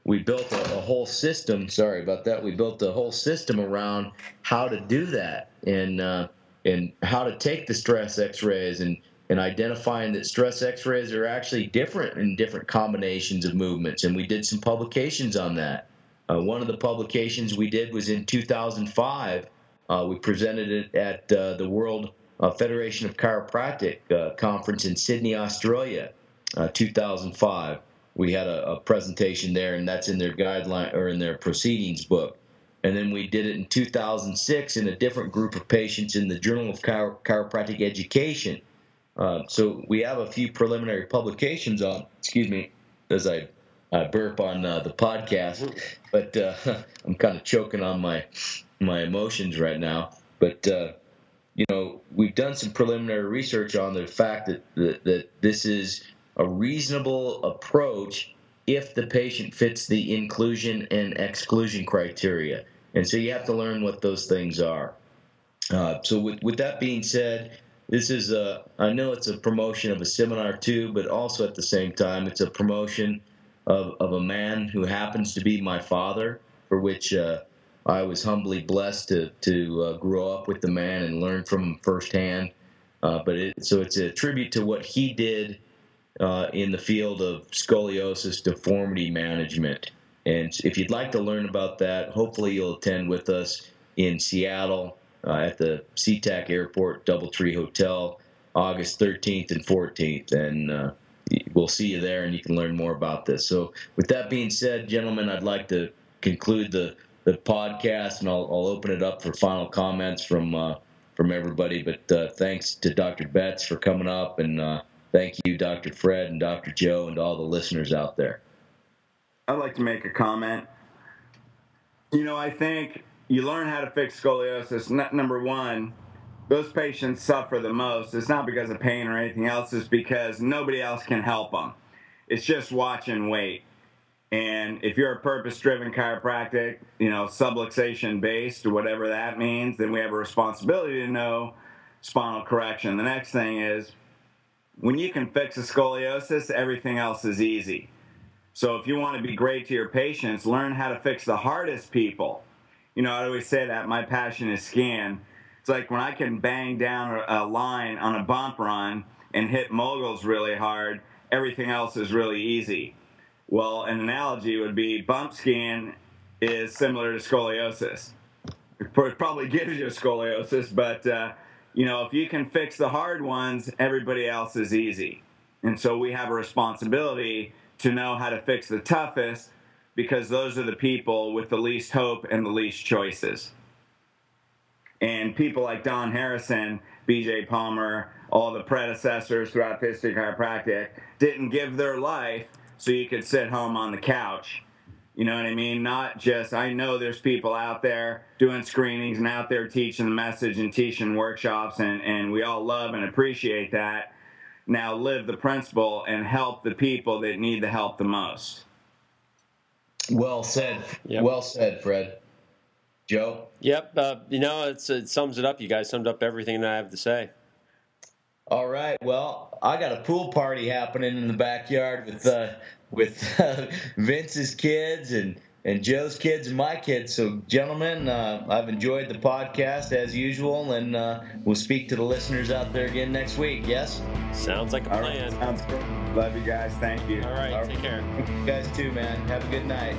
we 0.04 0.20
built 0.20 0.50
a, 0.52 0.76
a, 0.76 0.80
whole 0.80 1.04
system. 1.04 1.68
Sorry 1.68 2.00
about 2.00 2.24
that. 2.24 2.42
We 2.42 2.52
built 2.52 2.80
a 2.82 2.92
whole 2.92 3.12
system 3.12 3.60
around 3.60 4.12
how 4.42 4.68
to 4.68 4.80
do 4.80 5.04
that 5.06 5.50
and 5.66 6.00
uh, 6.00 6.28
and 6.64 6.92
how 7.02 7.24
to 7.24 7.36
take 7.38 7.66
the 7.66 7.74
stress 7.74 8.18
X-rays 8.18 8.80
and 8.80 8.96
and 9.30 9.38
identifying 9.38 10.12
that 10.12 10.26
stress 10.26 10.62
X-rays 10.62 11.12
are 11.12 11.26
actually 11.26 11.66
different 11.66 12.16
in 12.16 12.36
different 12.36 12.66
combinations 12.66 13.44
of 13.44 13.54
movements. 13.54 14.04
And 14.04 14.16
we 14.16 14.26
did 14.26 14.44
some 14.44 14.58
publications 14.58 15.36
on 15.36 15.54
that. 15.56 15.88
Uh, 16.30 16.40
one 16.40 16.60
of 16.60 16.66
the 16.66 16.76
publications 16.76 17.56
we 17.56 17.70
did 17.70 17.92
was 17.92 18.08
in 18.08 18.24
2005. 18.24 19.46
Uh, 19.88 20.06
we 20.08 20.16
presented 20.16 20.70
it 20.70 20.94
at 20.94 21.30
uh, 21.32 21.54
the 21.54 21.68
World 21.68 22.12
uh, 22.40 22.50
Federation 22.50 23.08
of 23.08 23.16
Chiropractic 23.16 23.98
uh, 24.12 24.34
conference 24.34 24.84
in 24.84 24.96
Sydney, 24.96 25.34
Australia 25.34 26.12
uh, 26.56 26.68
2005. 26.68 27.78
We 28.14 28.32
had 28.32 28.46
a, 28.46 28.72
a, 28.72 28.80
presentation 28.80 29.52
there, 29.52 29.74
and 29.74 29.86
that's 29.86 30.08
in 30.08 30.18
their 30.18 30.32
guideline 30.32 30.92
or 30.94 31.08
in 31.08 31.18
their 31.18 31.38
proceedings 31.38 32.04
book. 32.04 32.36
And 32.84 32.96
then 32.96 33.10
we 33.10 33.26
did 33.26 33.46
it 33.46 33.56
in 33.56 33.66
2006 33.66 34.76
in 34.76 34.88
a 34.88 34.96
different 34.96 35.32
group 35.32 35.54
of 35.54 35.66
patients 35.68 36.16
in 36.16 36.28
the 36.28 36.38
Journal 36.38 36.70
of 36.70 36.80
Chiro- 36.80 37.18
Chiropractic 37.24 37.80
Education. 37.80 38.60
Uh, 39.18 39.42
so 39.48 39.84
we 39.88 40.00
have 40.00 40.18
a 40.18 40.30
few 40.30 40.52
preliminary 40.52 41.06
publications 41.06 41.82
on. 41.82 42.06
Excuse 42.18 42.48
me, 42.48 42.70
as 43.10 43.26
I, 43.26 43.48
I 43.92 44.04
burp 44.04 44.38
on 44.38 44.64
uh, 44.64 44.80
the 44.80 44.90
podcast, 44.90 45.72
but 46.12 46.36
uh, 46.36 46.54
I'm 47.04 47.16
kind 47.16 47.36
of 47.36 47.44
choking 47.44 47.82
on 47.82 48.00
my 48.00 48.24
my 48.80 49.02
emotions 49.02 49.58
right 49.58 49.78
now. 49.78 50.12
But 50.38 50.66
uh, 50.68 50.92
you 51.56 51.64
know, 51.68 52.00
we've 52.14 52.34
done 52.34 52.54
some 52.54 52.70
preliminary 52.70 53.24
research 53.24 53.74
on 53.74 53.92
the 53.92 54.06
fact 54.06 54.46
that, 54.46 54.64
that 54.76 55.04
that 55.04 55.28
this 55.40 55.64
is 55.64 56.04
a 56.36 56.48
reasonable 56.48 57.42
approach 57.44 58.34
if 58.68 58.94
the 58.94 59.06
patient 59.06 59.54
fits 59.54 59.86
the 59.86 60.14
inclusion 60.14 60.86
and 60.90 61.14
exclusion 61.14 61.84
criteria. 61.84 62.64
And 62.94 63.08
so 63.08 63.16
you 63.16 63.32
have 63.32 63.46
to 63.46 63.52
learn 63.52 63.82
what 63.82 64.02
those 64.02 64.26
things 64.26 64.60
are. 64.60 64.92
Uh, 65.70 65.98
so 66.02 66.20
with, 66.20 66.42
with 66.42 66.58
that 66.58 66.78
being 66.78 67.02
said, 67.02 67.58
this 67.88 68.10
is 68.10 68.32
a, 68.32 68.64
I 68.78 68.92
know 68.92 69.12
it's 69.12 69.28
a 69.28 69.36
promotion 69.36 69.90
of 69.90 70.00
a 70.00 70.04
seminar 70.04 70.56
too, 70.56 70.92
but 70.92 71.06
also 71.06 71.46
at 71.46 71.54
the 71.54 71.62
same 71.62 71.92
time, 71.92 72.26
it's 72.26 72.40
a 72.40 72.50
promotion 72.50 73.20
of, 73.66 73.94
of 74.00 74.12
a 74.12 74.20
man 74.20 74.68
who 74.68 74.84
happens 74.84 75.34
to 75.34 75.40
be 75.40 75.60
my 75.60 75.78
father, 75.78 76.40
for 76.68 76.80
which 76.80 77.14
uh, 77.14 77.40
I 77.86 78.02
was 78.02 78.22
humbly 78.22 78.60
blessed 78.60 79.08
to, 79.08 79.30
to 79.40 79.82
uh, 79.82 79.96
grow 79.96 80.30
up 80.30 80.48
with 80.48 80.60
the 80.60 80.70
man 80.70 81.04
and 81.04 81.20
learn 81.20 81.44
from 81.44 81.62
him 81.62 81.80
firsthand. 81.82 82.50
Uh, 83.02 83.20
but 83.24 83.36
it, 83.36 83.64
so 83.64 83.80
it's 83.80 83.96
a 83.96 84.10
tribute 84.10 84.52
to 84.52 84.64
what 84.64 84.84
he 84.84 85.14
did 85.14 85.58
uh, 86.20 86.48
in 86.52 86.70
the 86.70 86.78
field 86.78 87.22
of 87.22 87.50
scoliosis 87.52 88.42
deformity 88.42 89.10
management. 89.10 89.92
And 90.26 90.52
if 90.64 90.76
you'd 90.76 90.90
like 90.90 91.10
to 91.12 91.20
learn 91.20 91.48
about 91.48 91.78
that, 91.78 92.10
hopefully 92.10 92.52
you'll 92.52 92.76
attend 92.76 93.08
with 93.08 93.30
us 93.30 93.70
in 93.96 94.18
Seattle 94.18 94.98
uh, 95.26 95.34
at 95.34 95.58
the 95.58 95.84
SeaTac 95.96 96.50
Airport 96.50 97.06
Doubletree 97.06 97.54
Hotel, 97.54 98.20
August 98.54 98.98
13th 99.00 99.50
and 99.50 99.64
14th. 99.64 100.32
And 100.32 100.70
uh, 100.70 100.92
we'll 101.54 101.68
see 101.68 101.88
you 101.88 102.00
there 102.00 102.24
and 102.24 102.34
you 102.34 102.40
can 102.40 102.56
learn 102.56 102.76
more 102.76 102.94
about 102.94 103.24
this. 103.26 103.46
So, 103.46 103.72
with 103.96 104.08
that 104.08 104.30
being 104.30 104.50
said, 104.50 104.88
gentlemen, 104.88 105.28
I'd 105.28 105.42
like 105.42 105.68
to 105.68 105.90
conclude 106.20 106.72
the, 106.72 106.96
the 107.24 107.34
podcast 107.34 108.20
and 108.20 108.28
I'll, 108.28 108.48
I'll 108.50 108.66
open 108.66 108.90
it 108.90 109.02
up 109.02 109.22
for 109.22 109.32
final 109.32 109.66
comments 109.66 110.24
from. 110.24 110.54
Uh, 110.54 110.74
from 111.14 111.32
everybody, 111.32 111.82
but 111.82 112.12
uh, 112.12 112.28
thanks 112.28 112.76
to 112.76 112.94
Dr. 112.94 113.26
Betz 113.26 113.66
for 113.66 113.74
coming 113.74 114.06
up 114.06 114.38
and 114.38 114.60
uh, 114.60 114.82
Thank 115.12 115.36
you, 115.44 115.56
Dr. 115.56 115.92
Fred 115.92 116.30
and 116.30 116.38
Dr. 116.38 116.70
Joe, 116.70 117.08
and 117.08 117.18
all 117.18 117.36
the 117.36 117.42
listeners 117.42 117.92
out 117.92 118.16
there. 118.16 118.40
I'd 119.46 119.58
like 119.58 119.74
to 119.76 119.82
make 119.82 120.04
a 120.04 120.10
comment. 120.10 120.66
You 122.12 122.24
know, 122.24 122.36
I 122.36 122.50
think 122.50 123.04
you 123.28 123.42
learn 123.42 123.68
how 123.68 123.80
to 123.80 123.90
fix 123.90 124.20
scoliosis. 124.20 124.90
Number 125.12 125.42
one, 125.42 125.92
those 126.48 126.72
patients 126.72 127.22
suffer 127.22 127.60
the 127.60 127.72
most. 127.72 128.14
It's 128.14 128.28
not 128.28 128.46
because 128.46 128.70
of 128.70 128.80
pain 128.80 129.06
or 129.06 129.18
anything 129.18 129.46
else, 129.46 129.72
it's 129.72 129.86
because 129.86 130.40
nobody 130.40 130.80
else 130.80 131.04
can 131.04 131.22
help 131.22 131.52
them. 131.52 131.74
It's 132.26 132.44
just 132.44 132.72
watch 132.72 133.08
and 133.08 133.30
wait. 133.30 133.62
And 134.30 134.82
if 134.82 134.96
you're 134.98 135.12
a 135.12 135.20
purpose 135.20 135.58
driven 135.58 135.92
chiropractic, 135.92 136.78
you 136.98 137.08
know, 137.08 137.24
subluxation 137.24 138.20
based, 138.20 138.66
or 138.66 138.70
whatever 138.70 139.08
that 139.08 139.38
means, 139.38 139.78
then 139.78 139.90
we 139.90 140.00
have 140.00 140.12
a 140.12 140.16
responsibility 140.16 141.00
to 141.00 141.08
know 141.08 141.54
spinal 142.02 142.42
correction. 142.42 142.96
The 142.96 143.04
next 143.04 143.30
thing 143.30 143.60
is 143.60 143.92
when 144.80 144.98
you 144.98 145.10
can 145.10 145.30
fix 145.30 145.56
a 145.56 145.62
scoliosis, 145.62 146.50
everything 146.50 146.98
else 146.98 147.24
is 147.24 147.40
easy. 147.40 147.90
So 148.52 148.76
if 148.76 148.86
you 148.86 148.98
want 148.98 149.16
to 149.16 149.22
be 149.22 149.34
great 149.34 149.66
to 149.68 149.74
your 149.74 149.88
patients, 149.88 150.44
learn 150.44 150.72
how 150.72 150.88
to 150.88 150.98
fix 151.00 151.24
the 151.24 151.38
hardest 151.38 151.90
people. 151.90 152.42
You 152.98 153.04
know, 153.04 153.12
I 153.12 153.26
always 153.26 153.46
say 153.46 153.64
that 153.64 153.86
my 153.86 154.02
passion 154.02 154.50
is 154.50 154.64
scan. 154.64 155.20
It's 155.60 155.68
like 155.68 155.88
when 155.88 156.00
I 156.00 156.10
can 156.10 156.40
bang 156.40 156.78
down 156.78 157.22
a 157.28 157.46
line 157.46 157.96
on 157.96 158.16
a 158.16 158.24
bump 158.24 158.58
run 158.58 159.04
and 159.32 159.48
hit 159.48 159.70
moguls 159.70 160.24
really 160.24 160.56
hard, 160.56 161.00
everything 161.30 161.70
else 161.70 161.96
is 161.96 162.12
really 162.12 162.42
easy. 162.42 162.96
Well, 163.46 163.84
an 163.84 164.00
analogy 164.00 164.56
would 164.56 164.74
be 164.74 165.00
bump 165.00 165.32
scan 165.32 165.94
is 166.40 166.74
similar 166.74 167.16
to 167.16 167.24
scoliosis. 167.24 168.14
It 168.80 168.92
probably 168.92 169.46
gives 169.46 169.78
you 169.78 169.86
scoliosis, 169.86 170.74
but 170.74 171.06
uh, 171.06 171.34
you 171.74 171.86
know, 171.86 172.04
if 172.04 172.12
you 172.12 172.28
can 172.28 172.50
fix 172.50 172.76
the 172.76 172.88
hard 172.88 173.22
ones, 173.22 173.70
everybody 173.78 174.26
else 174.28 174.56
is 174.56 174.74
easy. 174.74 175.22
And 175.62 175.78
so 175.78 175.96
we 175.96 176.10
have 176.14 176.30
a 176.30 176.34
responsibility 176.34 177.52
to 177.78 177.92
know 177.92 178.16
how 178.16 178.30
to 178.30 178.42
fix 178.42 178.66
the 178.66 178.80
toughest 178.80 179.50
because 179.98 180.28
those 180.28 180.56
are 180.56 180.62
the 180.62 180.76
people 180.76 181.34
with 181.34 181.48
the 181.50 181.58
least 181.58 181.90
hope 181.90 182.24
and 182.30 182.46
the 182.46 182.50
least 182.50 182.86
choices. 182.86 183.50
And 185.00 185.34
people 185.34 185.62
like 185.62 185.82
Don 185.82 186.12
Harrison, 186.12 186.78
BJ 187.08 187.48
Palmer, 187.48 188.12
all 188.30 188.52
the 188.52 188.62
predecessors 188.62 189.50
throughout 189.50 189.80
history 189.80 190.14
chiropractic 190.14 190.90
didn't 191.18 191.48
give 191.50 191.76
their 191.76 191.98
life 191.98 192.46
so 192.76 192.92
you 192.92 193.08
could 193.08 193.24
sit 193.24 193.50
home 193.50 193.76
on 193.76 193.90
the 193.90 193.98
couch 193.98 194.62
you 195.18 195.24
know 195.24 195.34
what 195.34 195.46
I 195.46 195.54
mean? 195.56 195.82
Not 195.82 196.18
just, 196.18 196.54
I 196.54 196.72
know 196.72 196.96
there's 196.96 197.18
people 197.18 197.52
out 197.52 197.82
there 197.82 198.22
doing 198.38 198.62
screenings 198.62 199.18
and 199.18 199.26
out 199.26 199.48
there 199.48 199.66
teaching 199.66 200.06
the 200.06 200.12
message 200.12 200.60
and 200.60 200.72
teaching 200.72 201.16
workshops, 201.16 201.80
and, 201.80 202.00
and 202.02 202.30
we 202.30 202.44
all 202.44 202.64
love 202.64 202.94
and 202.94 203.02
appreciate 203.02 203.72
that. 203.72 204.12
Now 204.68 204.94
live 204.94 205.26
the 205.26 205.36
principle 205.36 206.04
and 206.06 206.24
help 206.24 206.62
the 206.62 206.70
people 206.70 207.18
that 207.22 207.40
need 207.40 207.64
the 207.64 207.68
help 207.68 207.98
the 207.98 208.04
most. 208.04 208.66
Well 210.10 210.42
said. 210.42 210.82
Yep. 211.06 211.22
Well 211.22 211.42
said, 211.42 211.82
Fred. 211.82 212.18
Joe? 213.08 213.48
Yep. 213.60 213.92
Uh, 213.96 214.16
you 214.28 214.38
know, 214.38 214.68
it 214.68 214.80
sums 214.80 215.38
it 215.38 215.44
up. 215.44 215.60
You 215.60 215.68
guys 215.68 215.88
summed 215.88 216.06
up 216.06 216.22
everything 216.22 216.60
that 216.60 216.70
I 216.70 216.76
have 216.76 216.90
to 216.90 216.96
say. 216.96 217.30
All 218.50 218.68
right. 218.68 218.96
Well, 219.02 219.58
I 219.62 219.78
got 219.78 219.92
a 219.92 220.02
pool 220.02 220.28
party 220.28 220.68
happening 220.68 221.16
in 221.16 221.28
the 221.28 221.34
backyard 221.34 222.06
with 222.06 222.26
uh, 222.26 222.54
with 222.90 223.38
uh, 223.38 223.66
Vince's 223.96 224.54
kids 224.54 225.12
and 225.12 225.38
and 225.64 225.82
Joe's 225.82 226.16
kids 226.16 226.48
and 226.48 226.56
my 226.56 226.76
kids. 226.76 227.14
So, 227.14 227.42
gentlemen, 227.46 228.08
uh, 228.08 228.46
I've 228.48 228.68
enjoyed 228.68 229.08
the 229.08 229.14
podcast 229.14 229.92
as 229.92 230.16
usual, 230.16 230.72
and 230.72 230.96
uh, 230.96 231.20
we'll 231.44 231.56
speak 231.56 231.88
to 231.88 231.96
the 231.96 232.02
listeners 232.02 232.50
out 232.50 232.72
there 232.72 232.86
again 232.86 233.12
next 233.12 233.38
week. 233.38 233.66
Yes. 233.66 234.00
Sounds 234.32 234.72
like 234.72 234.86
a 234.86 234.94
All 234.94 235.00
plan. 235.00 235.32
Right, 235.32 235.40
sounds 235.40 235.62
good. 235.62 236.16
Love 236.16 236.36
you 236.36 236.42
guys. 236.42 236.72
Thank 236.74 237.08
you. 237.08 237.22
All 237.22 237.32
right. 237.32 237.52
All 237.52 237.62
right. 237.62 237.70
Take 237.70 237.80
care. 237.80 238.02
You 238.40 238.46
guys 238.46 238.70
too, 238.76 238.92
man. 238.92 239.16
Have 239.28 239.44
a 239.46 239.50
good 239.50 239.66
night. 239.66 239.96